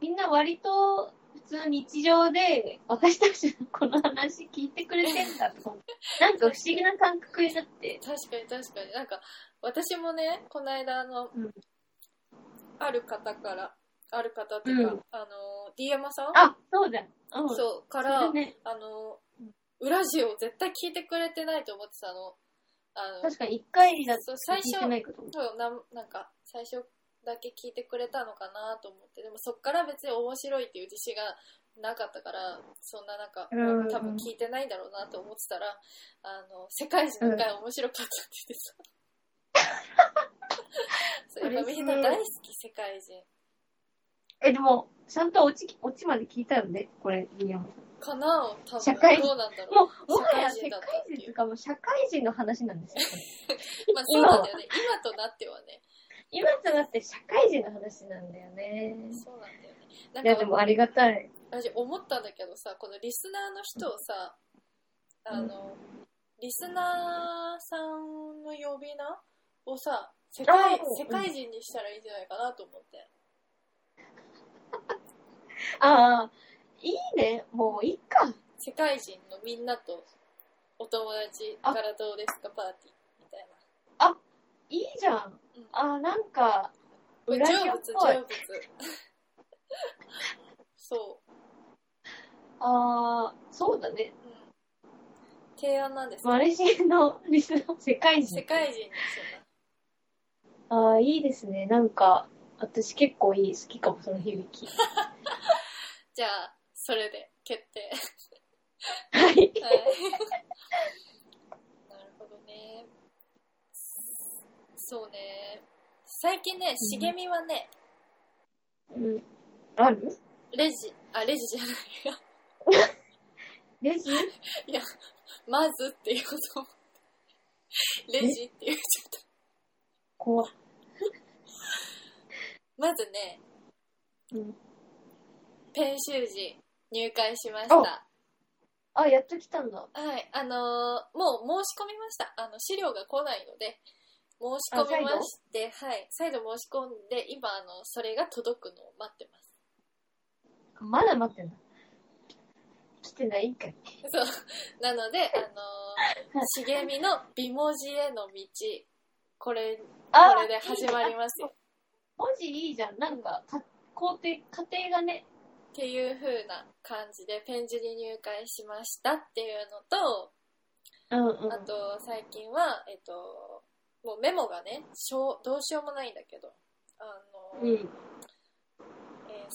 [0.01, 8.93] みんな割と普通日常で私たちのこの話聞いてくれてんだとか思って、 なんか不思議な感覚になって、確かに確かに。
[8.93, 9.21] なんか、
[9.61, 11.51] 私もね、この間、あの、うん
[12.79, 13.75] ある方から、
[14.11, 16.37] ある方っていうか、うんあの、D 山さん？
[16.37, 17.07] あ、そうだ。
[17.33, 17.49] うん。
[17.57, 19.19] そう、かそら、れね、あの、
[19.81, 22.37] 裏ジオ絶対聞いてくれてないと思ってたの。
[22.95, 25.23] あの、確かに一回だとそう最初聞いてないかと。
[25.31, 26.85] そうなんなんか、最初
[27.27, 31.37] だけ聞いてくれたのかなと思って、でもそっから別に面白いっていう自信が
[31.77, 35.77] なかったから、そんななんか、うん多分聞いてないんだろうなと思ってたら、
[36.23, 38.15] あの、世界人の回面白かったって
[38.49, 39.71] 言ってた。
[41.29, 43.23] そうやっぱみんな大好き、世界人。
[44.41, 47.87] え、でも、ちゃんとオチ、オチまで聞いたよね、これ、宮本さん。
[47.99, 48.57] かな？
[48.65, 50.81] 多分社会人どうなんだろもう、もはや世界
[51.17, 53.57] 人とかもう社会人の話なんですよ。
[53.95, 54.69] まあそうなんだよね。
[54.71, 55.83] 今となってはね。
[56.31, 58.97] 今となって社会人の話なんだよね。
[59.13, 59.77] そうなんだよね。
[60.15, 61.31] ないや、でもありがたい。
[61.51, 64.37] 私思ったんだけどさこのリスナーの人をさ
[65.25, 65.77] あの、
[66.41, 69.21] リスナーさんの呼び名
[69.67, 73.09] をさ世界世界人にしたらいいんじゃないかなと思って、
[75.81, 76.31] ああ、
[76.83, 77.45] いいね。
[77.53, 78.33] もういいか。
[78.59, 80.05] 世界人のみんなと
[80.79, 83.47] お友達からどうですかパーティーみたい
[84.69, 85.41] いいじゃん。
[85.57, 86.73] うんああ、なんか、
[87.27, 88.31] な裏成仏ジオっぽ
[90.77, 91.21] そ
[92.61, 94.13] ああ、そうだね。
[94.25, 94.35] う、うん、
[95.57, 98.35] 提案なんですマレーシアのリスナー、世界人。
[98.37, 98.91] 世界人
[100.69, 101.67] ああ、いいですね。
[101.67, 102.29] なんか、
[102.59, 104.67] 私結構いい、好きかも、その響き。
[104.67, 104.69] う
[106.15, 107.91] じゃあそれで決定
[109.13, 109.35] はい。
[109.35, 109.53] はい。
[111.89, 112.87] なるほどね。
[114.89, 115.61] そうね。
[116.05, 117.69] 最近ね、茂みはね、
[118.95, 119.23] うん。
[119.75, 120.17] ある？
[120.53, 122.87] レジ、あ、レジじゃないよ。
[123.83, 124.11] レジ？
[124.69, 124.81] いや、
[125.49, 126.69] まずっていうことも。
[128.13, 129.27] レジって言っちゃった。
[130.17, 130.53] 怖っ
[132.77, 133.41] まずね、
[134.33, 134.55] うん。
[135.73, 136.57] ペン習字
[136.93, 138.07] 入会しました。
[138.95, 139.89] あ、やっと来たんだ。
[139.93, 142.33] はい、あのーもう申し込みました。
[142.37, 143.96] あの、資料が来ないので、申
[144.61, 149.47] し込みまして、はい、再度申し込んで、今、あの、それが届くのを待ってます。
[150.81, 151.55] まだ待ってんだ。
[153.03, 153.75] 来てないんかい。
[154.11, 154.25] そう。
[154.81, 155.41] なので、 あ
[156.35, 158.33] のー、茂みの美文字への道、
[159.39, 161.53] これ、こあれで始まりますよ。
[162.17, 162.99] 文字いいじゃん。
[162.99, 163.63] なんか、か
[163.95, 165.25] 工程、家庭がね。
[165.73, 170.33] っていう風な感じで、ペン字に入会しましたっていうのと、
[171.11, 171.53] うんうん。
[171.53, 173.56] あと、最近は、えっと、
[174.07, 176.53] もうメモがね、しょうどうしようもないんだけど、
[177.01, 177.05] あ
[177.59, 177.71] の、うん。
[177.73, 177.87] えー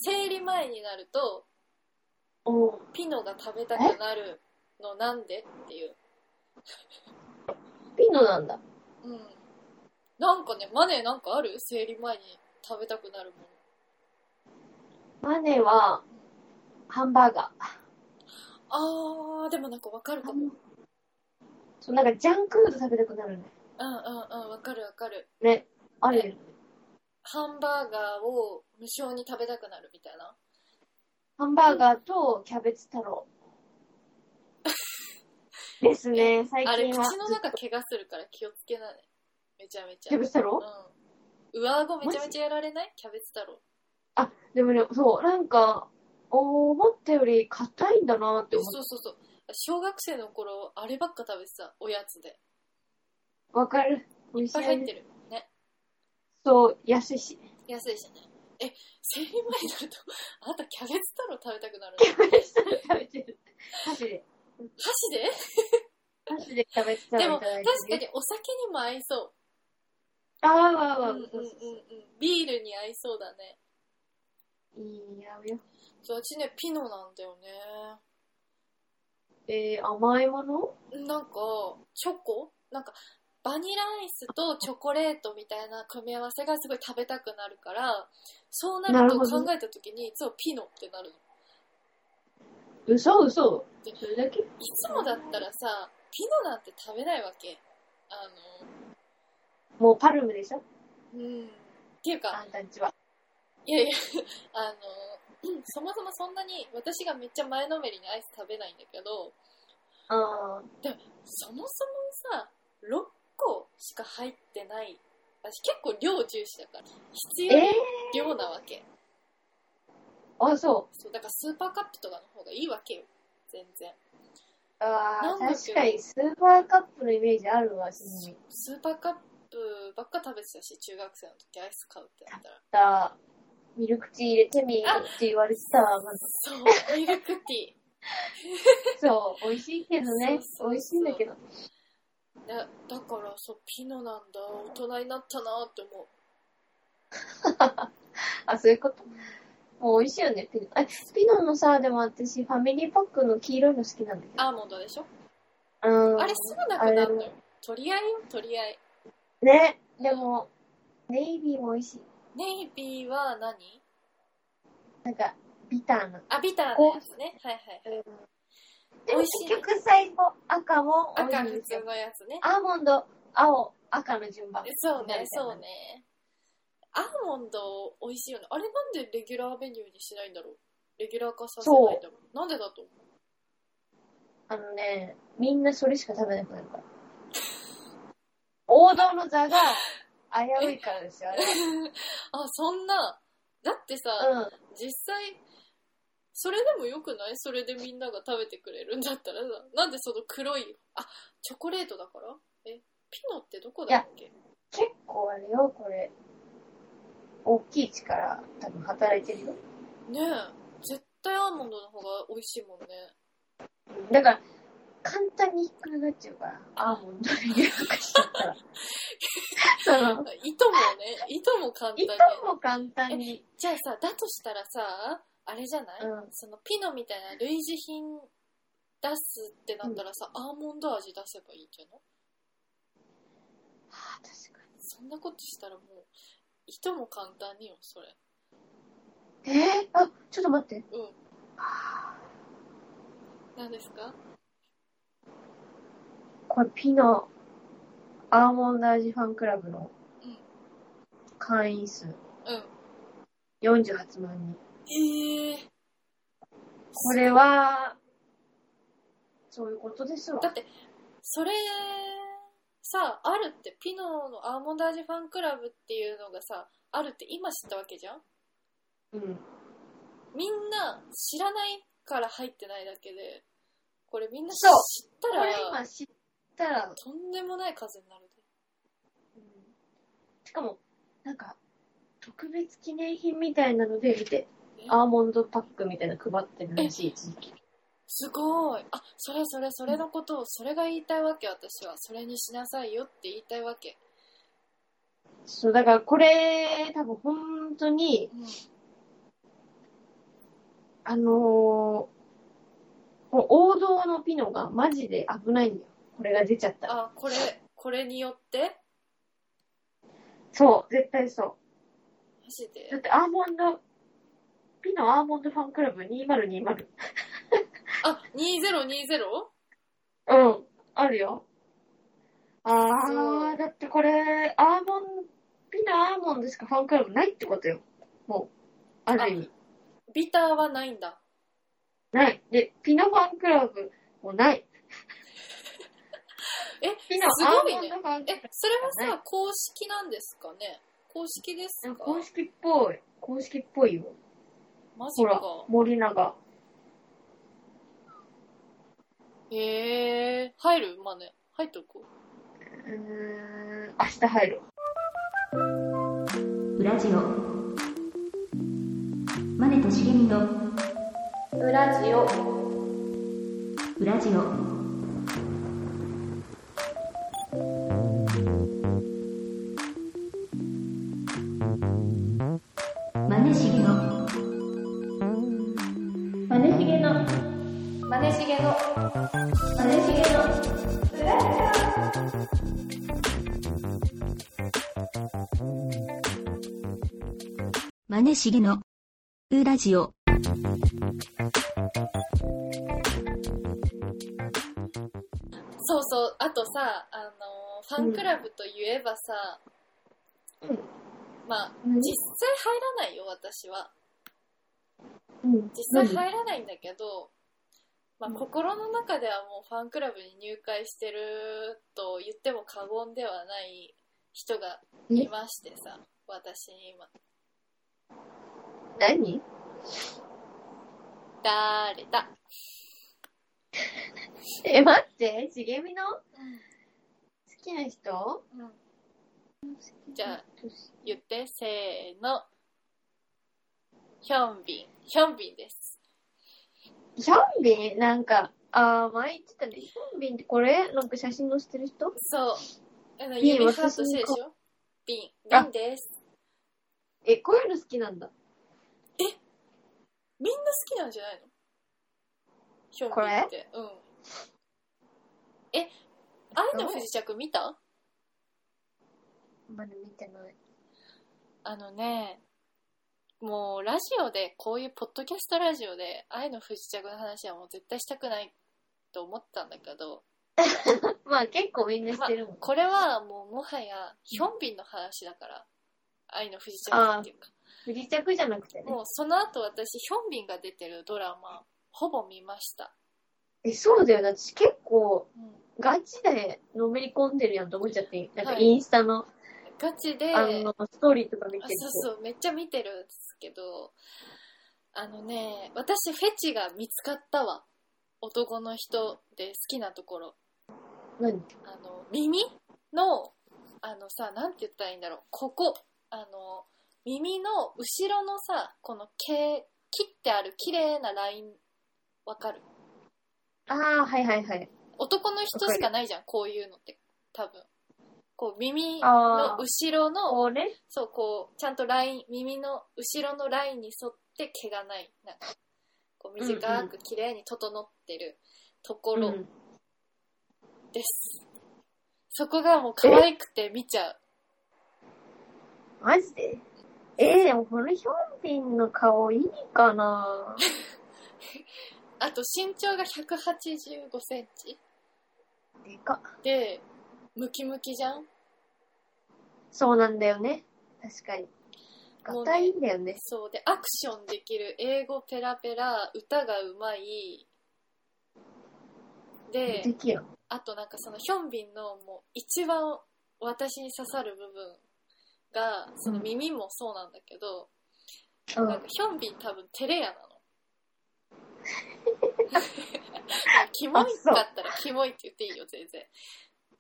[0.04, 1.45] 生理前になると、
[2.93, 4.41] ピノが食べたくなる
[4.82, 5.95] のなんでっていう。
[7.97, 8.60] ピノなんだ。
[9.04, 9.20] うん。
[10.18, 11.56] なんかね、マネなんかある？
[11.60, 13.38] 生理前に食べたくなるも
[15.24, 15.34] の。
[15.34, 16.04] マネは、
[16.88, 17.52] ハンバーガ
[18.70, 20.52] あー、でもなんかわかるかも。
[21.80, 23.43] そう、なんかジャンクフード食べたくなるね。
[23.86, 25.28] うんうん、わかるわかる。
[25.42, 25.68] ね。
[26.00, 26.38] あるよね。
[27.24, 30.36] ハンバーガーを無償に食べたくなるみたいな？
[31.38, 33.28] ハンバーガーとキャベツ太郎。
[35.82, 37.06] ですね、最あれ、近は。
[37.08, 39.08] 口の中怪我するから気をつけなね。
[39.60, 40.10] めちゃめちゃ。
[40.10, 40.60] キャベツ太郎？
[41.54, 41.62] うん。
[41.62, 42.94] 上顎めちゃめちゃやられない？
[42.96, 43.60] キャベツ太郎。
[44.16, 45.90] あ、でもね、そう、なんか、
[46.30, 49.18] お思ったより硬いんだなって思っそうそうそう。
[49.54, 52.40] 小学生の頃、あればっか食べてた、おやつで。
[53.54, 53.60] た。
[53.60, 54.08] わかる。
[54.34, 54.68] 美いっ味しいよね。
[54.68, 55.04] ぱい入ってる。
[55.30, 55.49] ね。
[56.45, 57.39] そう、安いし。
[57.68, 58.22] 安いしね。
[58.60, 58.72] え、
[59.02, 59.97] 生理前になると、
[60.41, 62.06] あなたキャベツ太郎食べたくなるの？
[62.06, 63.39] キャベツ太郎食べてる。
[63.86, 64.26] 箸で。
[64.58, 65.32] 箸で？
[66.26, 67.78] 箸でキャベツ太でも、郎いただいてる。
[67.80, 69.34] 確かにお酒にも合いそう。
[70.43, 71.39] あーわーわーうんうんうんう
[72.16, 72.20] ん。
[72.20, 73.60] ビールに合いそうだね。
[74.76, 74.82] い
[75.18, 75.60] いやよ。
[76.04, 77.99] そう、うちね、ピノなんだよね。
[79.47, 80.78] えー、甘いもの？
[80.91, 82.54] なんか、チョコ？
[82.70, 82.93] なんか、
[83.44, 88.08] バニラアイスとチョコレートみたいな組み合わせがすごい食べたくなるから、
[88.52, 91.16] そうなると考えた時にいつもピノってなるの。
[92.88, 94.39] 嘘嘘でそれだけ？
[94.42, 94.44] い
[94.76, 97.58] つもだったらさ、ピノなんて食べないわけ。
[98.10, 98.30] あ
[99.80, 100.58] もうパルムでしょ？
[100.58, 100.64] の、
[101.16, 101.46] うん。
[101.46, 101.48] っ
[102.04, 102.94] ていうか、あんたんちは。
[103.66, 103.96] いやいや、
[104.54, 104.74] あ
[105.48, 109.32] の、 そもそもそんなに私がめっちゃ前のめりにアイス食べないんだけど、
[110.10, 110.62] あ
[111.26, 111.92] そもそも
[112.39, 112.50] さ、
[112.84, 113.06] 6
[113.46, 115.00] 個しか入ってない。
[115.44, 116.84] 私結構量重視だから、
[117.14, 117.46] 必ー。
[117.48, 117.72] 要え
[118.14, 118.84] 量なわけ。
[120.39, 120.96] ー、あ、そう。
[120.96, 123.04] そう、だからスーパーカップとかの方がいいわけよ。
[123.52, 123.92] 全然。
[124.80, 127.92] ああ、確かにスーパーカップのイメージあるわ。
[127.92, 129.14] スーパーカッ
[129.50, 133.00] プばっか食べてたし、中学生の時アイス買うってなったら。
[133.10, 133.18] だ
[133.78, 136.02] ミルクティー入れてみって言われてたわ。
[136.02, 137.76] まずそう、ミルクテ
[139.00, 141.36] そう、美味しいけどね美味しいんだけど。
[142.48, 142.58] ィー。
[142.58, 144.39] だだから、そう、ピノなんだ。
[144.42, 146.08] 大人になったなって思う。
[148.46, 149.04] あ、そういうこと。
[149.80, 150.68] もう美味しいよね、ピノ。
[150.78, 154.44] え、ピノのさ、でも私、ファミリーパックの黄色いの好きなんだけど。
[154.44, 155.06] アーモンドでしょ？
[155.84, 156.22] うん。
[156.22, 157.32] あれすぐなくなるのよ。
[157.62, 158.80] 取り合いよ、取り合い。
[159.42, 160.48] ね、でも、
[161.10, 162.02] ネイビーも美味しい。
[162.36, 163.82] ネイビーは何？
[165.04, 165.36] なんか、
[165.68, 166.22] ビターな。
[166.30, 167.39] あ、ビターなやつね。
[167.44, 168.04] はいはいはい。
[169.06, 171.86] でも美味しい結局最後、赤も美赤普通味しいんですよ。
[171.86, 172.39] のやつね。
[172.41, 174.64] アーモンド、青、赤の順番。
[174.78, 176.04] そうね、そうね。
[176.93, 178.47] アーモンド美味しいよね。
[178.49, 180.58] あれなんでレギュラーメニューにしないんだろう？
[180.99, 182.93] レギュラー化させないんだろうなんでだと思う？
[184.49, 186.84] あのね、みんなそれしか食べなくなるから。
[188.68, 189.58] 王道の座が
[190.60, 191.43] 危ういからですよ、あれ。
[192.34, 193.20] あ、そんな。
[193.64, 194.49] だってさ、うん。
[194.76, 195.38] 実際、
[196.34, 197.38] それでもよくない？
[197.38, 201.06] それでみんなが食べてくれるんだったらさ、なんでその黒い、あ、
[201.42, 202.36] チョコレートだから？
[202.66, 202.80] え、
[203.10, 204.32] ピノってどこだっけ？
[204.72, 206.10] 結構あれよ、これ。
[207.44, 209.54] 大きい力、多分働いてるよ。
[210.10, 212.88] ねえ、絶対アーモンドの方が美味しいもんね。
[214.12, 214.40] だから、
[215.04, 218.56] 簡単にひっくり返っちゃうから、アーモンドに入れなくしちゃったら。
[219.84, 219.92] そ
[220.24, 222.04] の、糸もね、糸も簡単に。
[222.06, 223.44] 糸も簡単に。
[223.58, 228.20] じゃあさ、だとしたらさ、あれじゃない、うんそのピノみたいな類似品
[229.02, 232.02] 出すってなったらさ、アーモンド味出せばいいんじゃない？
[233.89, 236.06] はあ、確かそんなことしたらもう、
[236.68, 238.16] 糸も簡単によ、それ。
[239.54, 239.60] に。
[239.60, 240.84] えー、あ、ちょっと待って。
[240.91, 241.02] うん。
[241.02, 241.10] は
[241.58, 242.18] あ
[243.58, 244.14] 何ですか？
[246.47, 247.28] これ、ピノ、
[248.30, 249.89] アーモンド味ファンクラブの
[250.24, 250.38] うん
[251.39, 252.16] 会員数、うん。
[253.62, 254.56] 48万人。
[254.94, 255.60] ええ
[256.94, 257.98] これは、
[259.50, 260.50] そういうことですわだ。
[260.50, 260.66] って、
[261.22, 261.52] それ、
[262.82, 268.22] さ、あるって、ピノのアーモンド味ファンクラブっていうのがさ、あるって今知ったわけじゃん？
[269.14, 269.39] うん。
[270.36, 273.44] みんな知らないから入ってないだけで、
[274.08, 274.70] これみんな知っ
[275.22, 276.08] たこれら、今知っ
[276.58, 278.44] たら、とんでもない数になるで。
[280.44, 280.78] しかも、
[281.24, 281.56] なんか、
[282.20, 284.48] 特別記念品みたいなので見てえ、
[284.90, 287.54] アーモンドパックみたいなの配ってるらしい、一時期。
[288.08, 288.86] すごい。
[288.92, 291.94] あ、それそれ、それのことを、それが言いたいわけ、私は。
[291.98, 293.98] それにしなさいよって言いたいわけ。
[295.46, 298.46] そう、だからこれ、多分本当に、うん。
[301.04, 302.22] あのー
[303.34, 305.88] 王道のピノがマジで危ないんだよ。
[306.18, 306.94] これが出ちゃったら。
[307.06, 307.36] あ、これ、
[307.76, 308.76] これによって？
[310.52, 311.56] そう、絶対そう。
[312.44, 312.90] マジで？
[312.92, 313.80] だってアーモンド、
[314.82, 316.86] ピノアーモンドファンクラブ2020。
[318.04, 319.48] あ、2020?
[320.28, 320.66] うん、
[320.96, 321.46] あるよ。
[322.64, 325.26] あー、だってこれ、アーモン、
[325.70, 327.82] ピノアーモンドしかファンクラブないってことよ。
[328.28, 328.56] もう、
[329.06, 329.50] ある意味。
[330.14, 331.20] ビターはないんだ。
[332.12, 332.42] ない。
[332.52, 334.66] で、ピノファンクラブもない。
[336.82, 337.88] え、ピノすごいね
[338.28, 340.82] え、それははさ、公式なんですかね？
[341.14, 341.96] 公式ですブ。
[341.96, 343.00] か公式っぽい。
[343.20, 344.14] 公式っぽいよ。
[344.98, 346.36] マジほらか。、森永。
[349.52, 350.98] へえー、入る？
[351.04, 351.34] まあね。
[351.54, 352.89] 入っとこう。
[352.89, 354.62] うーん、明日入る。
[356.78, 357.12] ウラジオ
[359.58, 360.39] マネとしげみの
[361.54, 362.26] ウラジオ。
[364.00, 364.81] ウラジオ
[379.14, 379.51] マネ
[380.05, 380.72] しげの
[388.07, 388.80] マネしげの
[389.49, 390.14] ウラジオ
[395.82, 396.36] そうそう。
[396.39, 399.59] あとさ、あのー、ファンクラブといえばさ、
[400.62, 400.80] うん
[401.49, 403.91] まあ、うん実際入らないよ、私は。
[405.43, 405.70] うん。
[405.76, 407.30] 実際入らないんだけど、
[408.22, 413.95] まあ、うん心の中ではもうファンクラブに入会してると言っても過言ではない
[414.32, 417.09] 人がいましてさ、私に今。
[418.99, 419.41] 何？
[421.43, 422.30] 誰だ？
[424.65, 426.03] え、待って、茂みの？
[426.05, 426.22] 好
[427.63, 428.43] きな人？
[428.53, 430.13] うん。
[430.13, 430.43] じゃあ、
[431.03, 432.43] 言って、せーの。
[434.22, 434.88] ヒョンビン。
[435.07, 435.91] ヒョンビンです。
[437.22, 439.76] ヒョンビンなんか、あー、前言ってたね。
[439.76, 440.91] ヒョンビンってこれ？
[440.93, 442.11] なんか写真載せてる人？
[442.17, 442.55] そう。
[443.19, 444.53] あの、ビン指ハートしてるでしょ？
[445.05, 445.32] ビン。
[445.49, 446.09] ビあンです。
[447.26, 448.30] え、こういうの好きなんだ。
[450.39, 451.47] みんな好きなんじゃないの？
[452.89, 453.69] ヒョンビンって。
[453.74, 453.89] うん。
[455.74, 455.89] え、
[456.55, 457.78] 愛の不時着見た？
[459.69, 460.55] まだ見てない。
[461.63, 462.41] あのね、
[463.42, 468.54] もうラジオで、こういうポッドキャストラジオで愛の不時着の話はもう絶対したくない
[469.12, 470.24] と思ったんだけど、
[471.26, 472.56] まあ結構みんなしてるもん。
[472.58, 475.66] これはもうもはやヒョンビンの話だから、
[476.28, 477.50] 愛の不時着っていうか。
[477.84, 478.84] 不時着じゃなくてね。
[478.84, 482.94] もうその後私ヒョンビンが出てるドラマ、ほぼ見ました。
[483.64, 484.20] え、そうだよ。
[484.20, 488.30] 私結構うんガチでのめり込んでるやんと思っちゃって。
[488.36, 489.26] なんかはいインスタの、
[489.82, 491.90] ガチで、あの、ストーリーとか見てあると。
[491.90, 493.94] そうそう、めっちゃ見てるんですけど、
[494.94, 497.64] あのね、私フェチが見つかったわ。
[498.22, 500.36] 男の人で好きなところ。
[501.20, 501.42] 何？
[501.66, 502.46] あの、耳
[502.94, 503.34] の、
[503.82, 505.20] あのさ、なんて言ったらいいんだろう。
[505.32, 505.74] ここ、
[506.12, 506.66] あの、
[507.04, 511.52] 耳の後ろのさ、この毛、切ってある綺麗なライン、
[512.26, 512.62] わかる？
[513.68, 514.70] ああ、はいはいはい。
[515.00, 517.00] 男の人しかないじゃん、こういうのって。
[517.34, 517.64] 多分。
[518.42, 520.52] こう、耳あのー後ろの、
[520.89, 525.12] そう、こう、ちゃんとライン、耳の後ろのラインに沿って毛がない。
[525.24, 525.46] なんか、
[526.18, 528.39] こう短く綺麗に整ってる
[528.82, 529.48] ところうん。
[530.92, 531.46] です。
[532.32, 534.16] そこがもう可愛くて見ちゃう。
[536.02, 536.58] マジで？
[537.20, 540.56] えー、でもこのヒョンビンの顔いいかな
[542.18, 544.80] あと身長が185センチ
[545.86, 546.42] でかっ。
[546.42, 546.82] で、
[547.36, 548.28] ムキムキじゃん？
[549.72, 550.63] そうなんだよね。
[551.01, 551.43] 確かに。
[552.28, 553.15] もうねガタいいんだよね。
[553.19, 557.47] そうで、アクションできる、英語ペラペラ、歌がうまい。
[559.51, 560.28] で、できやん。
[560.49, 562.99] あとなんかそのヒョンビンのもう一番
[563.39, 564.78] 私に刺さる部分
[565.53, 567.72] が、その耳もそうなんだけど、うん
[568.67, 570.19] なんかヒョンビン多分テレ屋なの。
[573.72, 574.09] キモいか
[574.41, 576.05] ったらキモいって言っていいよ、全然。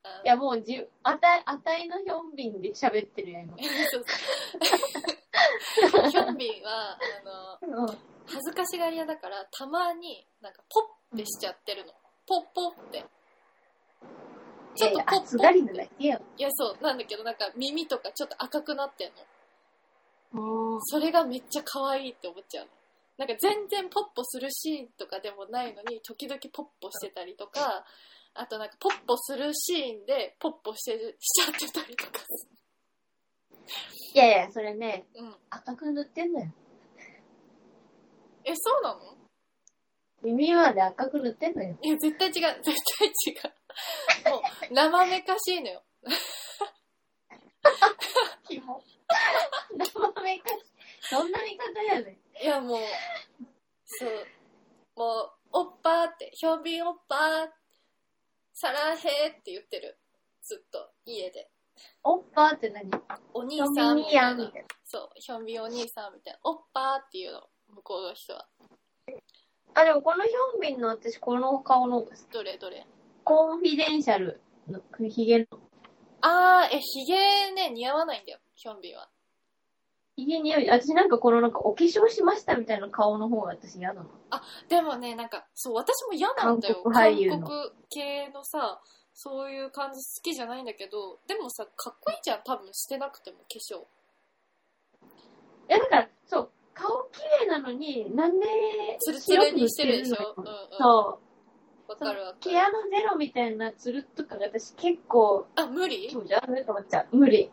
[0.03, 6.97] あいや、もうじゅ、あたい、あたいのヒョンビンで喋ってるやん、ヒョンビンは、
[7.61, 7.97] あの、うん。
[8.25, 10.81] 恥ずかしがり屋だから、たまになんかポ
[11.15, 11.93] ッてしちゃってるの。
[12.25, 13.05] ポッポッって。
[14.75, 16.21] ちょっとポッポッ暑がりなだけやん。
[16.37, 19.11] いや、そう、なんだけど、なんか耳とかちょっと赤くなってん
[20.33, 20.79] の。
[20.83, 22.71] それがめっちゃ可愛いって思っちゃうの。
[23.17, 27.85] なんか全然ポッポするシーンとかでもないのに時々ポッポしてたりとか
[28.33, 32.11] あとなんかポッポするシーンでポッポしてるしちゃってたりとか
[34.13, 36.47] いやいや、それね、うん赤く塗ってんのよ。
[38.43, 38.99] えそうなの？
[40.23, 41.77] 耳まで赤く塗ってんのよ。
[41.81, 42.43] いや絶対違う絶
[42.99, 43.35] 対違
[44.27, 44.41] うもう
[44.73, 45.83] 生めかしいのよ。
[48.49, 48.55] 生
[50.23, 50.55] めかし。
[51.03, 52.79] そんな見方やねいやもう
[53.85, 54.09] そう
[54.95, 57.60] もうおっぱーってひょんびんおっぱー
[58.53, 59.97] さらへーって言ってる。
[60.43, 61.49] ずっと家で。
[62.03, 62.89] おっぱって何？
[63.33, 64.35] お兄さんみたいな。
[64.35, 64.67] みたいな。
[64.85, 66.39] そうひょんびんお兄さんみたいな。
[66.43, 67.41] おっぱーっていうの
[67.75, 68.45] 向こうの人は。
[69.73, 72.85] あ、でもこのヒョンビンの私、この顔のどれどれ？
[73.23, 75.45] コンフィデンシャルのヒゲの。
[76.21, 79.09] あーえひげね似合わないんだよヒョンビンは
[80.21, 84.07] ヒゲに私なんかこのなんかお化粧しましたみたいな顔の方が私嫌だな。
[84.69, 86.81] でもねなんかそう私も嫌なんだよ。
[86.83, 87.39] 韓国俳優の。
[87.39, 87.59] 韓国
[87.89, 88.79] 系のさ
[89.13, 92.73] そういう感じ好きじゃないんだけどでもさかっこいいじゃん多分。
[92.73, 93.81] してなくても化粧。
[95.69, 98.45] いや、だから、そう、顔綺麗なのに、なんで、
[98.99, 100.33] ツルツルにしてるでしょ？
[100.37, 101.19] うんうんそ
[101.87, 101.91] う。
[101.91, 106.07] わかる毛穴ゼロみたいなツルとかが私結構、あ無理？
[106.09, 107.15] 気持ち悪いと思っちゃう。
[107.15, 107.51] 無理。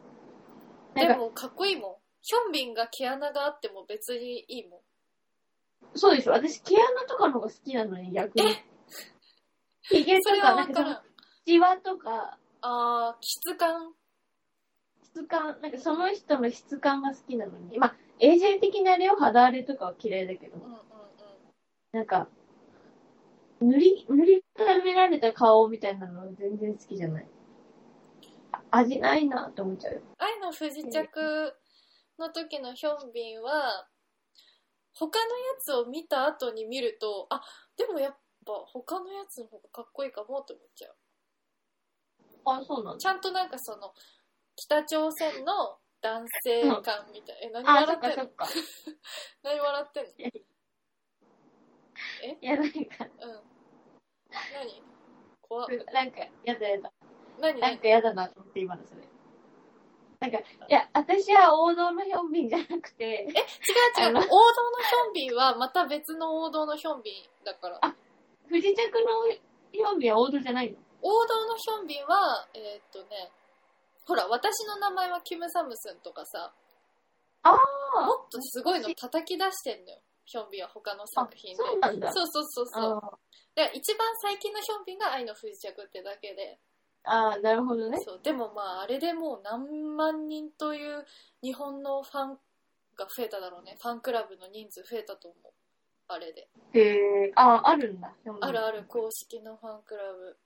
[0.95, 4.81] でもかっこいいもんヒョンビンが毛穴があっても別にいいもん
[5.95, 6.33] そうでしょ。
[6.33, 8.45] 私毛穴とかの方が好きなのに、逆に。
[9.83, 11.03] ヒゲとか、それはなんか
[11.47, 13.95] シワとか、あー質感？
[15.03, 17.79] 質感、なんかその人の質感が好きなのに。
[17.79, 20.63] まあ、衛生的なあれよ、肌荒れとかは嫌いだけどうん。
[20.65, 20.79] うんうん
[21.91, 22.29] なんか、
[23.63, 27.27] 塗り、塗り固められた顔みたいなのは全然好きじゃない。
[28.53, 30.01] あ味ないなって思っちゃうよ。
[30.19, 31.55] 愛の不時着
[32.19, 33.89] の時のヒョンビンは
[34.95, 37.41] 他のやつを見た後に見るとあ
[37.77, 38.13] でもやっ
[38.45, 40.95] ぱ他のやつの方がかっこいいかもって思っちゃう。
[42.47, 42.99] あ、そうなんだ。
[43.01, 43.93] ちゃんとなんかその
[44.57, 47.39] 北朝鮮の男性感みたい。
[47.43, 48.31] え何あ、そ笑ってんの？
[49.43, 50.11] 何笑ってんの？
[52.41, 52.81] いや、なんか、うん。
[54.31, 54.83] 何？
[55.43, 55.69] 怖っ。
[55.93, 56.93] なんか、やだやだ。
[57.41, 57.61] 何？
[57.61, 57.61] 何？
[57.61, 59.03] なんかやだなと思って、今のそれ。
[60.21, 63.31] なんか、いや、私は王道のヒョンビンじゃなくて、違う違う。
[63.31, 67.79] 王道あののヒョンビンはまた別の王道のヒョンビンだから。
[67.83, 67.95] あ
[68.49, 69.31] 不時着の
[69.71, 70.79] ヒョンビンは王道じゃないの？
[71.03, 73.31] 王道のヒョンビンは、えーっとね、
[74.07, 76.53] ほら、私の名前はキム・サムスンとかさ、
[77.45, 81.63] あもっとすごいの叩き出してんのよ、ヒョンビンは他の作品で。
[81.63, 82.13] そうなんだ。
[82.13, 82.99] そうそうそうそう。
[83.05, 83.19] あ
[83.55, 86.59] で、一番最近のヒョンビンが愛の不時着ってだけで、
[87.05, 87.99] あー、なるほどね。
[88.01, 91.05] そう、でもまあ、あれでもう何万人という
[91.43, 92.39] 日本のファン
[92.97, 93.77] が増えただろうね。
[93.81, 95.53] ファンクラブの人数増えたと思う。
[96.09, 96.49] あれで。
[96.73, 98.13] へえ、ああ、あるんだ。
[98.41, 100.37] あるある、公式のファンクラブ。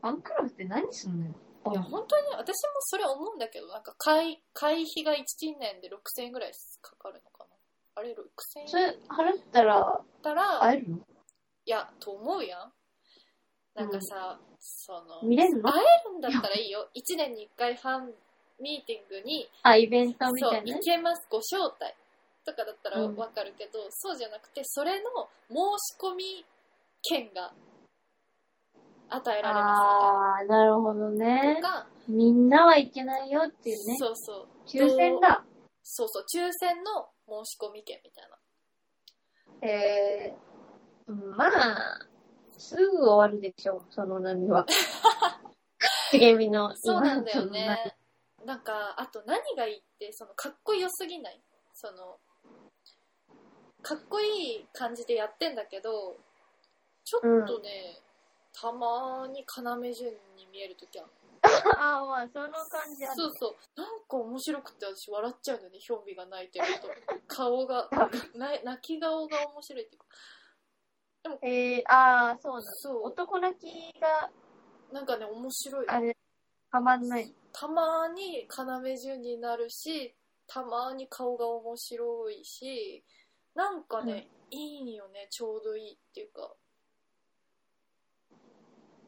[0.00, 1.34] ファンクラブって何すんのよ。
[1.70, 7.56] いや、本当に私もそれ思うんだけど、なんか会、会費が1年で6000円ぐらいかかるのかな。
[7.94, 10.98] あれ、6000円それ、払ったら、だったら、い会えるの？
[11.66, 12.72] や、と思うやん。
[13.74, 15.70] なんかさ、その、見れるの？
[15.72, 16.88] 会えるんだったらいいよ。
[16.94, 18.12] 1年に1回ファン
[18.60, 20.64] ミーティングに、あ、イベントみそう、たいな？
[20.66, 20.72] ね。
[20.74, 21.94] 行けます、ご招待
[22.44, 25.10] とかだったらうんわかるけど、そうじゃなくて、それの
[25.48, 26.44] 申し込み
[27.02, 27.52] 権が
[29.08, 31.56] 与えられまああ、なるほどねな。
[31.56, 31.62] と。
[31.62, 33.96] か、みんなはいけないよっていうね。
[33.98, 34.48] そうそう。
[34.66, 35.44] 抽選だ。
[35.82, 37.08] そうそう、抽選の
[37.44, 38.38] 申し込み券みたいな。
[39.68, 42.01] えー、うんまあ、
[42.62, 44.64] すぐ終わるでしょう、その波は。
[46.12, 46.74] 茂みの。
[46.76, 47.96] そうなんだよね。
[48.44, 51.40] なんか、あと何がいいって、その、かっこよすぎない？
[51.74, 52.18] その、
[53.82, 56.16] かっこいい感じでやってんだけど、
[57.04, 57.98] ちょっとね、
[58.52, 61.08] たまに要潤に見えるときある。
[61.76, 63.16] ああ、まあ、その感じある。
[63.16, 63.80] そうそう。
[63.80, 66.88] なんか面白くて私笑っちゃうんだよね、ヒョンビが泣いてると。
[67.26, 67.88] 顔が、
[68.34, 70.06] な泣き顔が面白いっていうか。
[71.42, 72.72] えー、ああ、そうなんだ。
[72.72, 73.02] そう。
[73.04, 74.30] 男泣きが、
[74.92, 75.88] なんかね、面白い。
[75.88, 76.16] あれ、
[76.70, 77.34] はまんない。
[77.52, 80.14] たまに要潤になるし
[80.46, 83.04] たまに顔が面白いし
[83.54, 86.50] なんかね、いいよねちょうどいいっていうか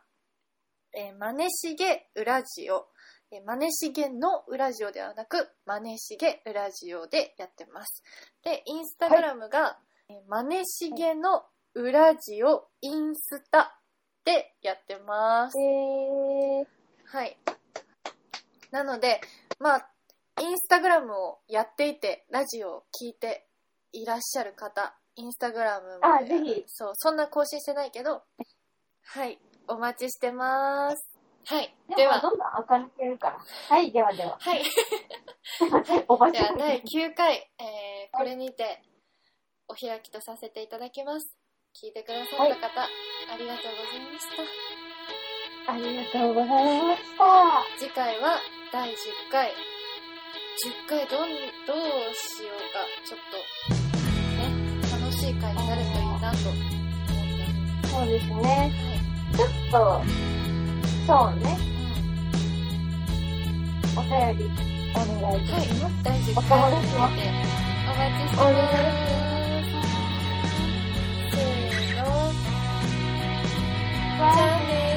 [0.94, 2.86] えー、マネしげウラジオ。
[3.32, 8.04] えーマネしげのウラジオではなく、マネしげウラジオでやってます。
[8.44, 9.76] で、インスタグラムが、
[10.08, 11.42] えーマネしげの
[11.74, 13.76] ウラジオインスタ
[14.24, 15.58] でやってます。
[15.58, 16.64] え
[17.06, 17.36] はい。
[18.70, 19.20] なので、
[19.58, 19.91] まあ、
[20.40, 23.46] インスタグラムをやっていて、ラジオを聞いて
[23.92, 28.22] いらっしゃる方、インスタグラムも、あぜひそう、そんな更新してないけど、
[29.04, 29.38] はい、
[29.68, 31.12] お待ちしてます。
[31.44, 33.38] はい、ー、では、どんどん明るくやるから。
[33.68, 34.38] はい、ではでは。
[34.40, 34.62] はい、
[36.08, 36.56] おばちゃん。
[36.56, 38.82] 第9回、えー、これにて、
[39.68, 41.36] お開きとさせていただきます。
[41.74, 44.26] 聞いてくださった方、ありがとうございまし
[45.66, 45.72] た。
[45.72, 47.78] ありがとうございました。
[47.78, 48.38] 次回は
[48.72, 48.94] 第10
[49.30, 49.52] 回
[50.52, 51.30] 10回どん
[51.66, 51.76] どう
[52.14, 52.84] しようか。
[53.08, 53.36] ちょっと
[54.36, 54.40] ね
[54.92, 56.82] 楽しい回になるといいなと思って。
[57.88, 58.70] そうですね、はい、
[59.36, 59.74] ちょっと
[61.06, 61.44] そうね、
[63.92, 64.44] うん、お便り
[64.94, 66.96] お願いします、はい、大事お友達て
[67.84, 68.92] お待ちしてます。
[71.32, 72.10] せーの。
[74.18, 74.91] じゃあね